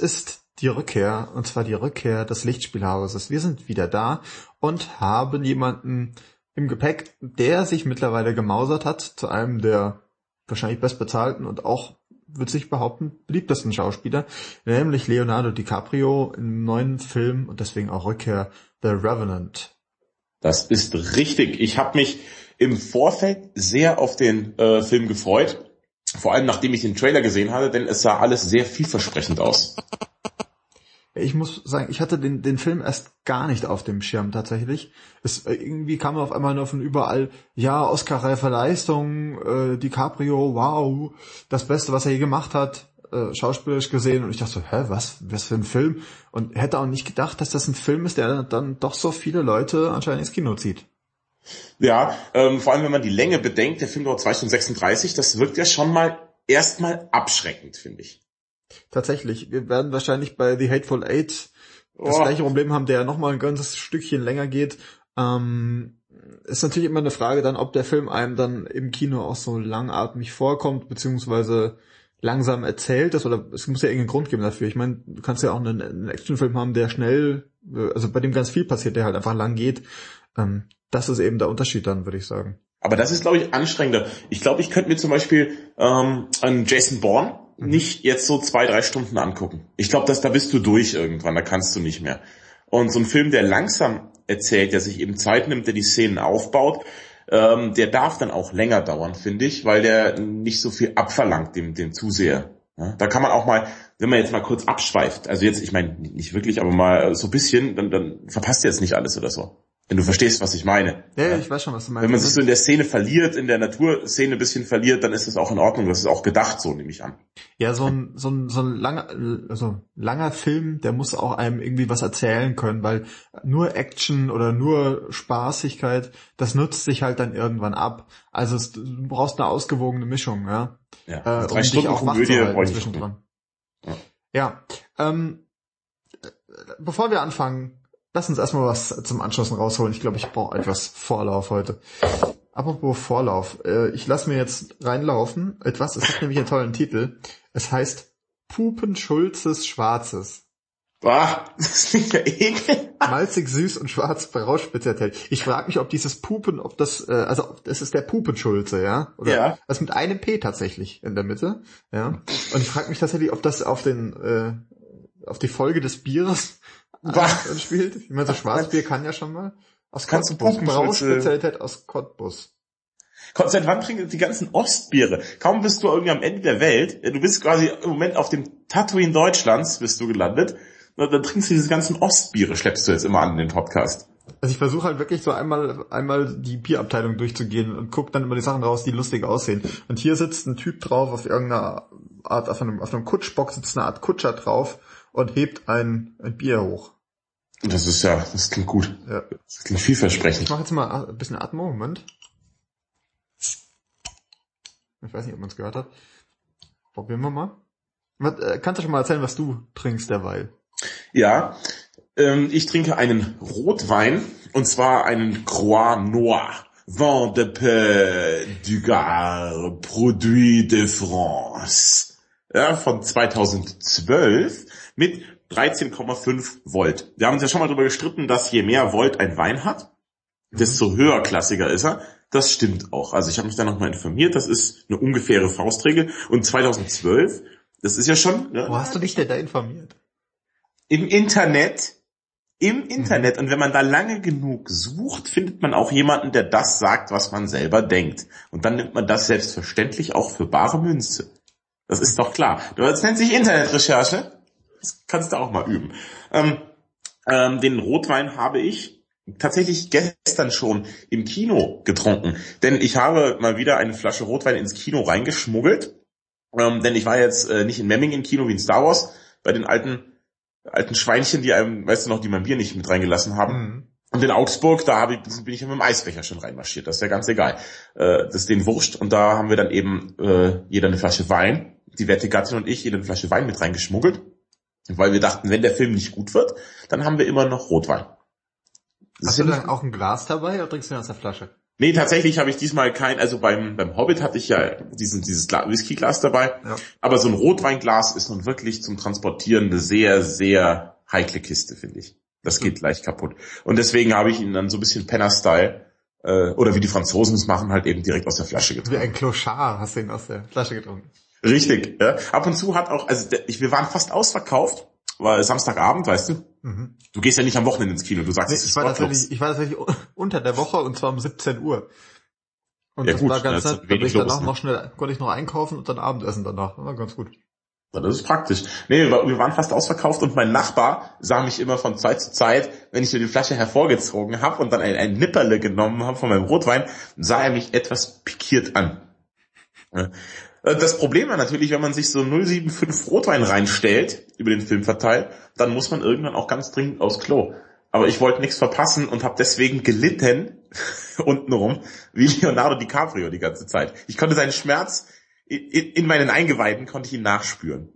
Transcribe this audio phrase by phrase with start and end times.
[0.00, 3.30] Ist die Rückkehr, und zwar die Rückkehr des Lichtspielhauses.
[3.30, 4.22] Wir sind wieder da
[4.58, 6.14] und haben jemanden
[6.54, 10.02] im Gepäck, der sich mittlerweile gemausert hat zu einem der
[10.46, 11.96] wahrscheinlich bestbezahlten und auch,
[12.26, 14.26] würde sich behaupten, beliebtesten Schauspieler,
[14.64, 18.50] nämlich Leonardo DiCaprio im neuen Film und deswegen auch Rückkehr
[18.82, 19.76] The Revenant.
[20.40, 21.60] Das ist richtig.
[21.60, 22.20] Ich habe mich
[22.56, 25.69] im Vorfeld sehr auf den äh, Film gefreut.
[26.18, 29.76] Vor allem nachdem ich den Trailer gesehen hatte, denn es sah alles sehr vielversprechend aus.
[31.14, 34.92] Ich muss sagen, ich hatte den, den Film erst gar nicht auf dem Schirm tatsächlich.
[35.22, 41.12] Es äh, irgendwie kam auf einmal nur von überall, ja, Oscar-reife Leistung, äh, DiCaprio, wow,
[41.48, 44.22] das Beste, was er je gemacht hat, äh, schauspielerisch gesehen.
[44.22, 46.02] Und ich dachte so, hä, was, was für ein Film?
[46.30, 49.42] Und hätte auch nicht gedacht, dass das ein Film ist, der dann doch so viele
[49.42, 50.86] Leute anscheinend ins Kino zieht.
[51.78, 55.14] Ja, ähm, vor allem wenn man die Länge bedenkt, der Film dauert 2 Stunden 36,
[55.14, 58.20] das wirkt ja schon mal erstmal abschreckend, finde ich.
[58.90, 61.50] Tatsächlich, wir werden wahrscheinlich bei The Hateful Eight
[61.98, 62.22] das oh.
[62.22, 64.78] gleiche Problem haben, der ja nochmal ein ganzes Stückchen länger geht.
[65.16, 66.00] Ähm,
[66.44, 69.58] ist natürlich immer eine Frage dann, ob der Film einem dann im Kino auch so
[69.58, 71.78] langatmig vorkommt, beziehungsweise
[72.20, 74.68] langsam erzählt ist, oder es muss ja irgendeinen Grund geben dafür.
[74.68, 78.32] Ich meine, du kannst ja auch einen, einen Actionfilm haben, der schnell, also bei dem
[78.32, 79.82] ganz viel passiert, der halt einfach lang geht.
[80.36, 82.58] Ähm, das ist eben der Unterschied dann, würde ich sagen.
[82.80, 84.06] Aber das ist, glaube ich, anstrengender.
[84.30, 87.68] Ich glaube, ich könnte mir zum Beispiel ähm, einen Jason Bourne mhm.
[87.68, 89.66] nicht jetzt so zwei, drei Stunden angucken.
[89.76, 92.20] Ich glaube, dass da bist du durch irgendwann, da kannst du nicht mehr.
[92.66, 96.18] Und so ein Film, der langsam erzählt, der sich eben Zeit nimmt, der die Szenen
[96.18, 96.84] aufbaut,
[97.30, 101.54] ähm, der darf dann auch länger dauern, finde ich, weil der nicht so viel abverlangt
[101.56, 102.50] dem, dem Zuseher.
[102.76, 103.66] Ja, da kann man auch mal,
[103.98, 107.26] wenn man jetzt mal kurz abschweift, also jetzt, ich meine nicht wirklich, aber mal so
[107.26, 109.64] ein bisschen, dann, dann verpasst ihr jetzt nicht alles oder so.
[109.90, 111.02] Wenn du verstehst, was ich meine.
[111.16, 112.04] Ja, ja, ich weiß schon, was du meinst.
[112.04, 115.12] Wenn man sich so in der Szene verliert, in der Naturszene ein bisschen verliert, dann
[115.12, 115.88] ist das auch in Ordnung.
[115.88, 117.18] Das ist auch gedacht, so nehme ich an.
[117.58, 119.08] Ja, so ein, so ein, so ein langer,
[119.48, 123.04] also langer Film, der muss auch einem irgendwie was erzählen können, weil
[123.42, 128.08] nur Action oder nur Spaßigkeit, das nutzt sich halt dann irgendwann ab.
[128.30, 130.78] Also es, du brauchst eine ausgewogene Mischung, ja.
[131.08, 133.16] Ja, äh, drei um Stunden auch Komödie zwischendrin.
[133.84, 133.96] Ja,
[134.32, 134.62] ja
[135.00, 135.46] ähm,
[136.78, 137.79] bevor wir anfangen,
[138.12, 139.92] Lass uns erstmal was zum Anschlussen rausholen.
[139.92, 141.80] Ich glaube, ich brauche etwas Vorlauf heute.
[142.52, 143.58] Apropos Vorlauf.
[143.64, 145.60] Äh, ich lasse mir jetzt reinlaufen.
[145.62, 147.20] Etwas, es hat nämlich einen tollen Titel.
[147.52, 148.12] Es heißt
[148.48, 150.46] Pupen Schulzes Schwarzes.
[151.00, 152.94] Boah, das klingt ja ekel.
[152.98, 155.16] Malzig, süß und schwarz Brauspezialität.
[155.30, 159.14] Ich frage mich, ob dieses Pupen, ob das, äh, also das ist der Pupenschulze, ja?
[159.16, 159.58] Oder ja.
[159.66, 162.08] Also mit einem P tatsächlich in der Mitte, ja.
[162.52, 164.52] Und ich frage mich tatsächlich, ob das auf den, äh,
[165.26, 166.60] auf die Folge des Bieres
[167.02, 167.62] was?
[167.62, 167.96] spielt.
[167.96, 169.52] Ich meine, so Schwarzbier kann ja schon mal.
[169.90, 172.54] Aus Kannst Cottbus, Brauspezialität aus Cottbus.
[173.34, 175.22] Seit wann trinken die ganzen Ostbiere?
[175.40, 178.66] Kaum bist du irgendwie am Ende der Welt, du bist quasi im Moment auf dem
[178.68, 180.56] Tatooine Deutschlands, bist du gelandet,
[180.96, 184.08] und dann trinkst du diese ganzen Ostbiere, schleppst du jetzt immer an den Podcast.
[184.40, 188.36] Also ich versuche halt wirklich so einmal einmal die Bierabteilung durchzugehen und guck dann immer
[188.36, 189.62] die Sachen raus, die lustig aussehen.
[189.88, 191.88] Und hier sitzt ein Typ drauf auf irgendeiner
[192.22, 194.78] Art, auf einem, auf einem Kutschbock sitzt eine Art Kutscher drauf
[195.12, 196.92] und hebt ein, ein Bier hoch.
[197.62, 198.96] Das ist ja, das klingt gut.
[199.08, 199.22] Ja.
[199.46, 200.44] Das klingt vielversprechend.
[200.44, 202.04] Ich mache jetzt mal ein bisschen Atmung, Moment.
[205.02, 205.88] Ich weiß nicht, ob man es gehört hat.
[206.92, 207.56] Probieren wir mal.
[208.22, 210.52] Äh, kannst du schon mal erzählen, was du trinkst derweil?
[211.12, 211.56] Ja,
[212.16, 214.22] ähm, ich trinke einen Rotwein
[214.52, 216.66] und zwar einen Croix Noir.
[216.86, 222.14] Vin de Paix du Gard, Produit de France.
[222.52, 224.66] Ja, von 2012
[225.00, 227.10] mit 13,5 Volt.
[227.16, 229.90] Wir haben uns ja schon mal darüber gestritten, dass je mehr Volt ein Wein hat,
[230.50, 232.02] desto höherklassiger ist er.
[232.30, 233.14] Das stimmt auch.
[233.14, 234.34] Also ich habe mich da nochmal informiert.
[234.34, 236.10] Das ist eine ungefähre Faustregel.
[236.28, 237.42] Und 2012,
[237.80, 238.52] das ist ja schon...
[238.52, 238.66] Ne?
[238.68, 239.96] Wo hast du dich denn da informiert?
[240.88, 241.94] Im Internet.
[242.58, 243.38] Im Internet.
[243.38, 247.32] Und wenn man da lange genug sucht, findet man auch jemanden, der das sagt, was
[247.32, 248.26] man selber denkt.
[248.50, 251.30] Und dann nimmt man das selbstverständlich auch für bare Münze.
[251.88, 252.60] Das ist doch klar.
[252.76, 254.39] Das nennt sich Internetrecherche.
[254.80, 255.92] Das kannst du auch mal üben.
[256.32, 256.58] Ähm,
[257.26, 259.04] ähm, den Rotwein habe ich
[259.38, 262.36] tatsächlich gestern schon im Kino getrunken.
[262.62, 265.94] Denn ich habe mal wieder eine Flasche Rotwein ins Kino reingeschmuggelt.
[266.58, 269.14] Ähm, denn ich war jetzt äh, nicht in Memming im Kino wie in Star Wars,
[269.42, 270.00] bei den alten,
[270.64, 273.54] alten Schweinchen, die einem, weißt du noch, die mein Bier nicht mit reingelassen haben.
[273.54, 273.86] Mhm.
[274.12, 276.88] Und in Augsburg, da ich, bin ich ja mit dem Eisbecher schon reinmarschiert.
[276.88, 277.58] Das ist ja ganz egal.
[277.94, 278.96] Äh, das ist denen wurscht.
[278.96, 282.68] Und da haben wir dann eben äh, jeder eine Flasche Wein, die werte Gattin und
[282.68, 284.20] ich, jeder eine Flasche Wein mit reingeschmuggelt.
[284.98, 286.54] Weil wir dachten, wenn der Film nicht gut wird,
[286.88, 288.06] dann haben wir immer noch Rotwein.
[289.20, 291.50] Das Hast du dann auch ein Glas dabei oder trinkst du ihn aus der Flasche?
[291.78, 295.48] Nee, tatsächlich habe ich diesmal kein, also beim, beim Hobbit hatte ich ja diesen, dieses
[295.48, 296.76] Gla Whiskyglas dabei, ja.
[297.00, 302.00] aber so ein Rotweinglas ist nun wirklich zum Transportieren eine sehr, sehr heikle Kiste, finde
[302.00, 302.16] ich.
[302.42, 303.34] Das geht leicht kaputt.
[303.64, 305.86] Und deswegen habe ich ihn dann so ein bisschen Penner-Style,
[306.22, 309.00] äh, oder wie die Franzosen es machen, halt eben direkt aus der Flasche getrunken.
[309.00, 311.10] Wie ein Clochard hast du ihn aus der Flasche getrunken.
[311.44, 312.16] Richtig, ja.
[312.32, 314.86] Ab und zu hat auch, also ich, wir waren fast ausverkauft,
[315.18, 316.44] war Samstagabend, weißt du?
[316.62, 316.96] Mhm.
[317.12, 319.40] Du gehst ja nicht am Wochenende ins Kino, du sagst, nee, ich, war tatsächlich, ich
[319.40, 319.78] war tatsächlich
[320.14, 321.88] unter der Woche und zwar um 17 Uhr.
[322.94, 324.46] Und ja, das gut, war ganz nett, da ich danach ne?
[324.46, 326.76] noch schnell, konnte ich noch einkaufen und dann Abendessen danach.
[326.76, 327.30] war ganz gut.
[327.94, 328.62] Ja, das ist praktisch.
[328.88, 332.70] Nee, wir waren fast ausverkauft und mein Nachbar sah mich immer von Zeit zu Zeit,
[332.92, 336.28] wenn ich mir die Flasche hervorgezogen habe und dann ein, ein Nipperle genommen habe von
[336.28, 336.84] meinem Rotwein,
[337.16, 339.00] sah er mich etwas pikiert an.
[340.62, 345.28] Das Problem war natürlich, wenn man sich so 075 Rotwein reinstellt, über den Film verteilt,
[345.56, 347.54] dann muss man irgendwann auch ganz dringend aufs Klo.
[347.90, 350.58] Aber ich wollte nichts verpassen und habe deswegen gelitten
[351.24, 353.94] untenrum wie Leonardo DiCaprio die ganze Zeit.
[354.06, 355.06] Ich konnte seinen Schmerz
[355.50, 357.92] in, in meinen Eingeweiden konnte ich ihn nachspüren.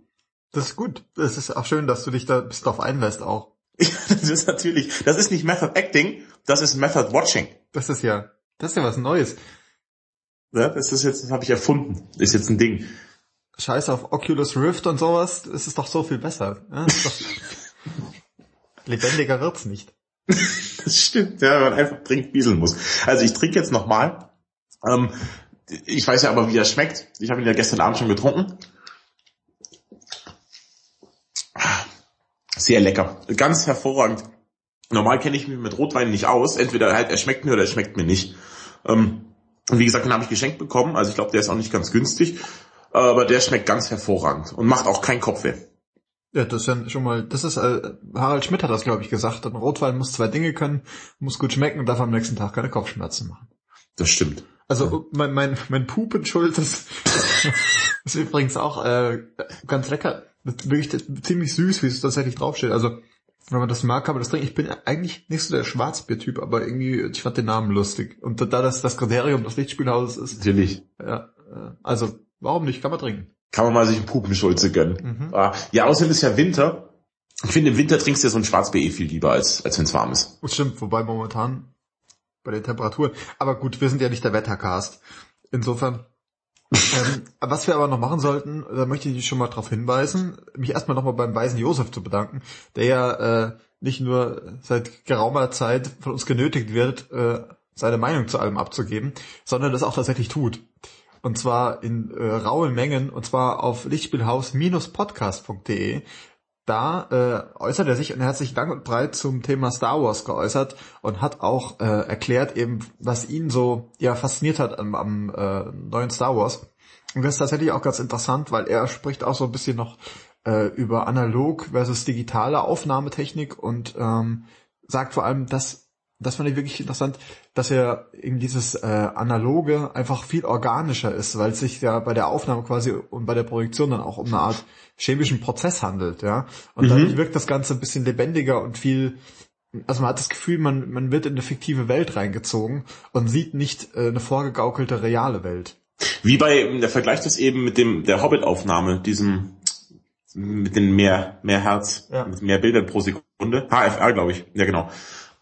[0.51, 1.03] Das ist gut.
[1.17, 3.55] Es ist auch schön, dass du dich da bis drauf einlässt auch.
[3.77, 7.47] Ja, das ist natürlich, das ist nicht Method Acting, das ist Method Watching.
[7.73, 9.35] Das ist ja, das ist ja was Neues.
[10.55, 12.07] Das ist jetzt, das habe ich erfunden.
[12.17, 12.85] Ist jetzt ein Ding.
[13.57, 16.61] Scheiß auf Oculus Rift und sowas, es ist doch so viel besser.
[16.71, 16.85] Ja,
[18.85, 19.93] lebendiger wird's nicht.
[20.27, 22.77] das stimmt, ja, wenn man einfach dringend bieseln muss.
[23.05, 24.29] Also ich trinke jetzt nochmal.
[24.87, 25.09] Ähm,
[25.85, 27.07] ich weiß ja aber, wie er schmeckt.
[27.19, 28.57] Ich habe ihn ja gestern Abend schon getrunken.
[32.55, 33.21] Sehr lecker.
[33.35, 34.23] Ganz hervorragend.
[34.89, 36.55] Normal kenne ich mich mit Rotwein nicht aus.
[36.55, 38.35] Entweder halt er schmeckt mir oder er schmeckt mir nicht.
[38.85, 39.24] Ähm,
[39.69, 40.95] und wie gesagt, den habe ich geschenkt bekommen.
[40.95, 42.39] Also ich glaube, der ist auch nicht ganz günstig.
[42.91, 45.53] Aber der schmeckt ganz hervorragend und macht auch keinen Kopfweh.
[46.31, 47.81] Ja, das ist ja schon mal, das ist, äh,
[48.13, 49.45] Harald Schmidt hat das, glaube ich, gesagt.
[49.45, 50.83] Ein Rotwein muss zwei Dinge können,
[51.19, 53.47] muss gut schmecken und darf am nächsten Tag keine Kopfschmerzen machen.
[53.95, 54.43] Das stimmt.
[54.67, 56.87] Also mein, mein, mein Pupenschuld ist,
[58.05, 59.23] ist übrigens auch äh,
[59.67, 60.23] ganz lecker.
[60.43, 60.89] Wirklich
[61.23, 62.71] ziemlich süß, wie es tatsächlich draufsteht.
[62.71, 62.99] Also
[63.49, 64.47] wenn man das mag, kann man das trinken.
[64.47, 68.17] Ich bin eigentlich nicht so der Schwarzbier-Typ, aber irgendwie, ich fand den Namen lustig.
[68.21, 70.37] Und da das das Kriterium des Lichtspielhauses ist.
[70.39, 70.83] Natürlich.
[70.99, 72.81] Ja, äh, also warum nicht?
[72.81, 73.35] Kann man trinken.
[73.51, 75.17] Kann man mal sich einen Pupenschulze gönnen.
[75.19, 75.33] Mhm.
[75.33, 76.89] Ah, ja, außerdem ist ja Winter.
[77.43, 79.77] Ich finde, im Winter trinkst du ja so ein Schwarzbier eh viel lieber, als, als
[79.77, 80.39] wenn es warm ist.
[80.41, 81.73] Das stimmt, wobei momentan
[82.43, 83.11] bei den Temperaturen.
[83.37, 85.01] Aber gut, wir sind ja nicht der Wettercast.
[85.51, 86.05] Insofern.
[86.73, 90.71] Ähm, was wir aber noch machen sollten, da möchte ich schon mal darauf hinweisen, mich
[90.71, 92.41] erstmal nochmal beim weisen Josef zu bedanken,
[92.75, 97.43] der ja äh, nicht nur seit geraumer Zeit von uns genötigt wird, äh,
[97.75, 99.13] seine Meinung zu allem abzugeben,
[99.43, 100.59] sondern das auch tatsächlich tut.
[101.21, 106.01] Und zwar in äh, rauen Mengen, und zwar auf lichtspielhaus-podcast.de.
[106.65, 107.07] Da
[107.57, 110.25] äh, äußert er sich und er hat sich lang und breit zum Thema Star Wars
[110.25, 115.29] geäußert und hat auch äh, erklärt eben, was ihn so ja fasziniert hat am, am
[115.29, 116.67] äh, neuen Star Wars.
[117.13, 119.97] Und das ist tatsächlich auch ganz interessant, weil er spricht auch so ein bisschen noch
[120.45, 124.45] äh, über analog versus digitale Aufnahmetechnik und ähm,
[124.87, 125.84] sagt vor allem, dass
[126.19, 127.19] das fand ich wirklich interessant,
[127.53, 132.13] dass er eben dieses äh, analoge einfach viel organischer ist, weil es sich ja bei
[132.13, 134.63] der Aufnahme quasi und bei der Projektion dann auch um eine Art
[134.95, 136.47] chemischen Prozess handelt, ja.
[136.73, 136.89] Und mhm.
[136.89, 139.17] dadurch wirkt das Ganze ein bisschen lebendiger und viel,
[139.87, 143.53] also man hat das Gefühl, man, man wird in eine fiktive Welt reingezogen und sieht
[143.53, 145.75] nicht äh, eine vorgegaukelte reale Welt.
[146.23, 149.57] Wie bei, der Vergleich das eben mit dem, der Hobbit-Aufnahme, diesem,
[150.33, 152.25] mit den mehr, mehr Herz, ja.
[152.25, 153.67] mit mehr Bildern pro Sekunde.
[153.69, 154.45] HFR, glaube ich.
[154.53, 154.89] Ja, genau.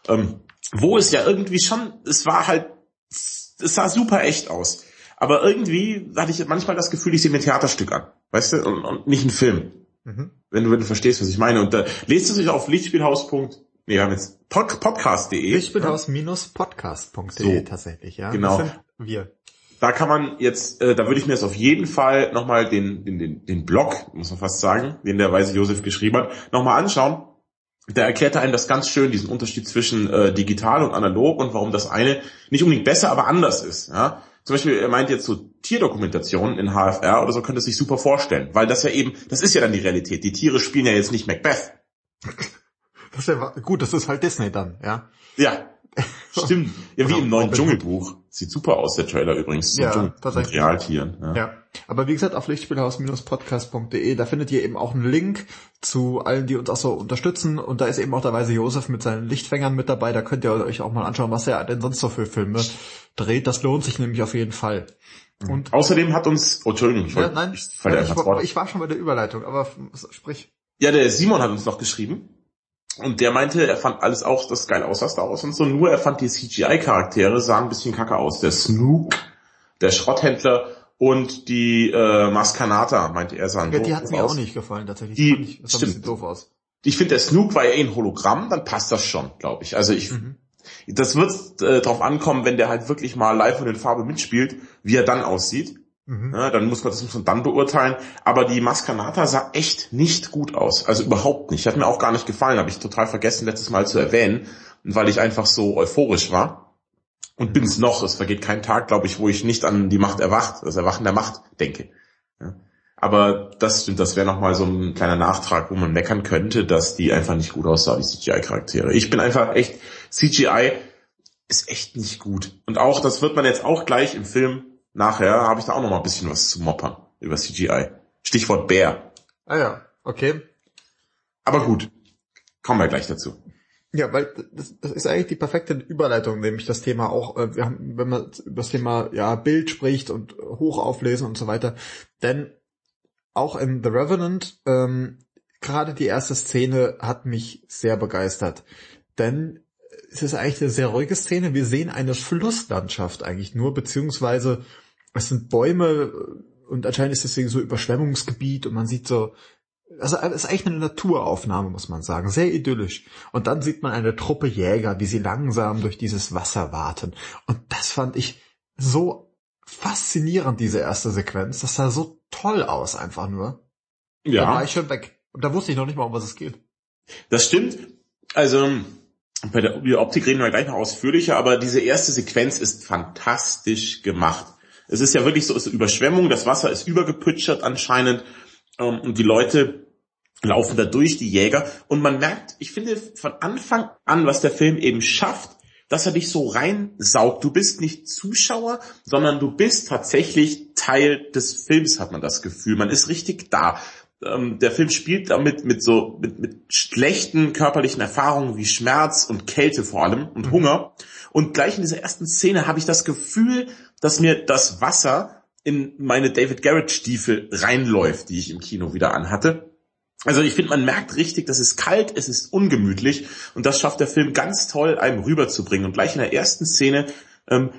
[0.08, 0.40] Ähm,
[0.72, 2.66] wo es ja irgendwie schon, es war halt,
[3.10, 4.84] es sah super echt aus.
[5.16, 8.08] Aber irgendwie hatte ich manchmal das Gefühl, ich sehe mir ein Theaterstück an.
[8.30, 8.64] Weißt du?
[8.64, 9.72] Und, und nicht ein Film.
[10.04, 10.32] Mhm.
[10.50, 11.60] Wenn du, wenn du verstehst, was ich meine.
[11.60, 13.30] Und da lest du sich auf Lichtspielhaus.
[13.32, 13.48] Nee,
[13.86, 15.40] wir haben jetzt pod, podcast.de.
[15.40, 18.30] Lichtspielhaus-podcast.de so, tatsächlich, ja.
[18.30, 18.68] Genau.
[18.98, 19.32] Wir.
[19.80, 23.04] Da kann man jetzt, äh, da würde ich mir jetzt auf jeden Fall nochmal den,
[23.04, 26.82] den, den, den Blog, muss man fast sagen, den der Weise Josef geschrieben hat, nochmal
[26.82, 27.24] anschauen
[27.88, 31.70] der erklärte einem das ganz schön, diesen Unterschied zwischen äh, digital und analog und warum
[31.70, 33.88] das eine nicht unbedingt besser, aber anders ist.
[33.88, 34.22] Ja?
[34.44, 37.98] Zum Beispiel, er meint jetzt so Tierdokumentationen in HFR oder so, könnte es sich super
[37.98, 40.24] vorstellen, weil das ja eben, das ist ja dann die Realität.
[40.24, 41.72] Die Tiere spielen ja jetzt nicht Macbeth.
[43.12, 45.08] Das ist ja gut, das ist halt Disney dann, ja.
[45.36, 45.73] Ja,
[46.44, 46.70] Stimmt.
[46.96, 48.16] Ja, wie im neuen Dschungelbuch.
[48.28, 49.76] Sieht super aus, der Trailer übrigens.
[49.76, 50.56] Ja, tatsächlich.
[50.56, 51.16] Realtieren.
[51.20, 51.34] Ja.
[51.34, 51.52] ja.
[51.86, 55.46] Aber wie gesagt, auf lichtspielhaus-podcast.de, da findet ihr eben auch einen Link
[55.80, 57.58] zu allen, die uns auch so unterstützen.
[57.58, 60.12] Und da ist eben auch der Weise Josef mit seinen Lichtfängern mit dabei.
[60.12, 62.60] Da könnt ihr euch auch mal anschauen, was er denn sonst so für Filme
[63.16, 63.46] dreht.
[63.46, 64.86] Das lohnt sich nämlich auf jeden Fall.
[65.42, 65.50] Mhm.
[65.50, 68.80] Und Außerdem hat uns, oh, Entschuldigung, ich, ja, nein, ich, ich, ich, ich war schon
[68.80, 69.68] bei der Überleitung, aber
[70.10, 70.52] sprich.
[70.78, 72.28] Ja, der Simon hat uns noch geschrieben
[72.98, 75.64] Und der meinte, er fand alles auch das geil aus, was Star Wars und so,
[75.64, 78.40] nur er fand die CGI-Charaktere sahen ein bisschen kacke aus.
[78.40, 79.14] Der Snook,
[79.80, 84.54] der Schrotthändler und die äh, Maskanata, meinte er, sahen Ja, die hat mir auch nicht
[84.54, 85.16] gefallen, tatsächlich.
[85.16, 86.06] Die, ich, das sah ein bisschen stimmt.
[86.06, 86.50] doof aus.
[86.84, 89.76] Ich finde, der Snook war ja eh ein Hologramm, dann passt das schon, glaube ich.
[89.76, 90.36] Also ich, Mhm.
[90.86, 94.56] das wird äh, drauf ankommen, wenn der halt wirklich mal live und in Farbe mitspielt,
[94.82, 95.80] wie er dann aussieht.
[96.06, 96.34] Mhm.
[96.34, 97.96] Ja, dann muss man das muss man dann beurteilen.
[98.24, 100.86] Aber die Maskanata sah echt nicht gut aus.
[100.86, 101.66] Also überhaupt nicht.
[101.66, 102.58] Hat mir auch gar nicht gefallen.
[102.58, 104.46] Habe ich total vergessen, letztes Mal zu erwähnen.
[104.84, 106.74] Und weil ich einfach so euphorisch war.
[107.36, 108.02] Und bin's noch.
[108.02, 111.04] Es vergeht kein Tag, glaube ich, wo ich nicht an die Macht erwacht, das Erwachen
[111.04, 111.88] der Macht denke.
[112.40, 112.54] Ja.
[112.96, 116.96] Aber das stimmt, das wäre nochmal so ein kleiner Nachtrag, wo man meckern könnte, dass
[116.96, 118.92] die einfach nicht gut aussah, die CGI-Charaktere.
[118.92, 119.74] Ich bin einfach echt,
[120.10, 120.72] CGI
[121.48, 122.52] ist echt nicht gut.
[122.66, 125.82] Und auch, das wird man jetzt auch gleich im Film nachher, habe ich da auch
[125.82, 127.90] noch mal ein bisschen was zu moppern über CGI.
[128.22, 129.12] Stichwort Bär.
[129.44, 130.40] Ah ja, okay.
[131.44, 131.90] Aber gut,
[132.62, 133.42] kommen wir gleich dazu.
[133.92, 137.64] Ja, weil das, das ist eigentlich die perfekte Überleitung, nämlich das Thema auch, äh, wir
[137.66, 141.76] haben, wenn man über das Thema ja Bild spricht und hoch auflesen und so weiter,
[142.22, 142.50] denn
[143.34, 145.18] auch in The Revenant, ähm,
[145.60, 148.64] gerade die erste Szene hat mich sehr begeistert,
[149.18, 149.60] denn
[150.10, 151.54] es ist eigentlich eine sehr ruhige Szene.
[151.54, 154.64] Wir sehen eine Flusslandschaft eigentlich nur, beziehungsweise
[155.14, 156.12] es sind Bäume
[156.68, 159.34] und anscheinend ist deswegen so Überschwemmungsgebiet und man sieht so
[160.00, 162.30] also es ist eigentlich eine Naturaufnahme, muss man sagen.
[162.30, 163.04] Sehr idyllisch.
[163.32, 167.14] Und dann sieht man eine Truppe Jäger, wie sie langsam durch dieses Wasser warten.
[167.46, 168.40] Und das fand ich
[168.76, 169.34] so
[169.66, 171.60] faszinierend, diese erste Sequenz.
[171.60, 173.68] Das sah so toll aus, einfach nur.
[174.46, 175.20] Da war ich schon weg.
[175.32, 176.58] Und da wusste ich noch nicht mal, um was es geht.
[177.28, 177.78] Das stimmt.
[178.34, 178.70] Also,
[179.52, 184.53] bei der Optik reden wir gleich noch ausführlicher, aber diese erste Sequenz ist fantastisch gemacht.
[184.88, 188.24] Es ist ja wirklich so, es ist Überschwemmung, das Wasser ist übergepütschert anscheinend
[188.78, 189.86] ähm, und die Leute
[190.42, 191.66] laufen da durch, die Jäger.
[191.88, 195.50] Und man merkt, ich finde von Anfang an, was der Film eben schafft,
[195.88, 197.44] dass er dich so reinsaugt.
[197.44, 202.76] Du bist nicht Zuschauer, sondern du bist tatsächlich Teil des Films, hat man das Gefühl.
[202.76, 203.80] Man ist richtig da.
[204.24, 209.46] Ähm, der Film spielt damit mit so, mit, mit schlechten körperlichen Erfahrungen wie Schmerz und
[209.46, 210.94] Kälte vor allem und Hunger.
[211.34, 213.66] Und gleich in dieser ersten Szene habe ich das Gefühl,
[214.00, 219.12] dass mir das Wasser in meine David Garrett Stiefel reinläuft, die ich im Kino wieder
[219.12, 219.74] anhatte.
[220.24, 223.26] Also ich finde, man merkt richtig, das ist kalt, es ist ungemütlich
[223.56, 225.86] und das schafft der Film ganz toll, einem rüberzubringen.
[225.86, 227.06] Und gleich in der ersten Szene,
[227.50, 227.70] ähm,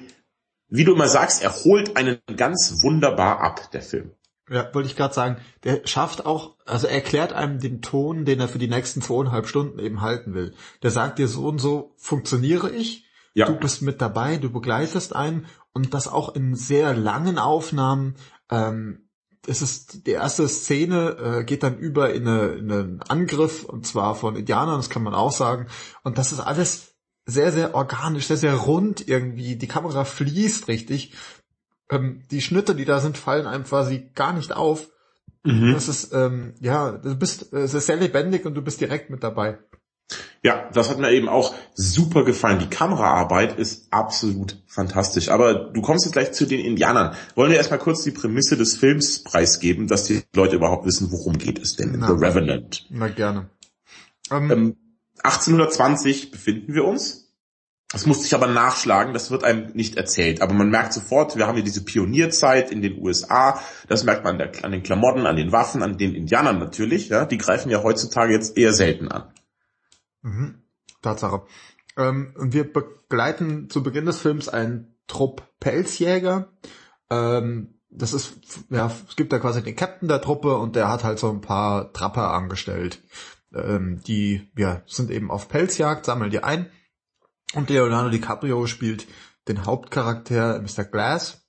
[0.67, 4.11] wie du immer sagst, er holt einen ganz wunderbar ab, der Film.
[4.49, 8.41] Ja, wollte ich gerade sagen, der schafft auch, also er erklärt einem den Ton, den
[8.41, 10.53] er für die nächsten zweieinhalb Stunden eben halten will.
[10.83, 13.04] Der sagt dir so und so funktioniere ich,
[13.35, 13.45] Ja.
[13.47, 18.15] du bist mit dabei, du begleitest einen und das auch in sehr langen Aufnahmen.
[18.49, 19.09] Ähm,
[19.45, 23.85] es ist die erste Szene äh, geht dann über in, eine, in einen Angriff und
[23.85, 25.67] zwar von Indianern, das kann man auch sagen.
[26.03, 29.57] Und das ist alles sehr, sehr organisch, sehr, sehr rund irgendwie.
[29.57, 31.13] Die Kamera fließt richtig.
[31.89, 34.89] Ähm, die Schnitte, die da sind, fallen einem quasi gar nicht auf.
[35.43, 35.73] Mhm.
[35.73, 39.09] Das ist, ähm, ja, du bist, äh, es ist sehr lebendig und du bist direkt
[39.09, 39.59] mit dabei.
[40.43, 42.59] Ja, das hat mir eben auch super gefallen.
[42.59, 45.29] Die Kameraarbeit ist absolut fantastisch.
[45.29, 47.15] Aber du kommst jetzt gleich zu den Indianern.
[47.33, 51.39] Wollen wir erstmal kurz die Prämisse des Films preisgeben, dass die Leute überhaupt wissen, worum
[51.39, 52.07] geht es denn in Na.
[52.07, 52.85] The Revenant?
[52.91, 53.49] Na gerne.
[54.31, 54.75] Ähm, Ähm,
[55.23, 57.25] 1820 befinden wir uns.
[57.91, 60.41] Das musste ich aber nachschlagen, das wird einem nicht erzählt.
[60.41, 63.61] Aber man merkt sofort, wir haben hier diese Pionierzeit in den USA.
[63.87, 67.09] Das merkt man an den Klamotten, an den Waffen, an den Indianern natürlich.
[67.09, 69.23] Ja, Die greifen ja heutzutage jetzt eher selten an.
[70.25, 70.63] Mhm.
[71.03, 71.43] Tatsache.
[71.97, 76.49] Ähm, und wir begleiten zu Beginn des Films einen Trupp Pelzjäger.
[77.11, 78.33] Ähm, das ist,
[78.69, 81.41] ja, es gibt da quasi den Captain der Truppe und der hat halt so ein
[81.41, 83.03] paar Trapper angestellt.
[83.53, 86.71] Ähm, die, ja, sind eben auf Pelzjagd, sammeln die ein.
[87.53, 89.07] Und Leonardo DiCaprio spielt
[89.47, 90.83] den Hauptcharakter Mr.
[90.85, 91.45] Glass.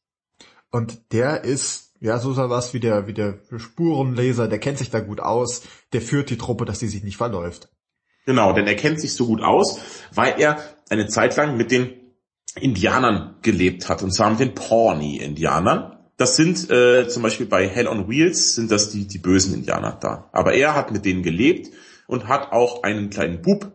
[0.71, 5.01] Und der ist, ja, so was wie der, wie der Spurenleser, der kennt sich da
[5.01, 5.63] gut aus,
[5.95, 7.71] der führt die Truppe, dass die sich nicht verläuft.
[8.27, 9.81] Genau, denn er kennt sich so gut aus,
[10.13, 10.59] weil er
[10.91, 11.93] eine Zeit lang mit den
[12.61, 15.93] Indianern gelebt hat, und zwar mit den Pawnee-Indianern.
[16.17, 19.93] Das sind äh, zum Beispiel bei Hell on Wheels sind das die, die bösen Indianer
[20.01, 20.29] da.
[20.33, 21.71] Aber er hat mit denen gelebt
[22.07, 23.73] und hat auch einen kleinen Bub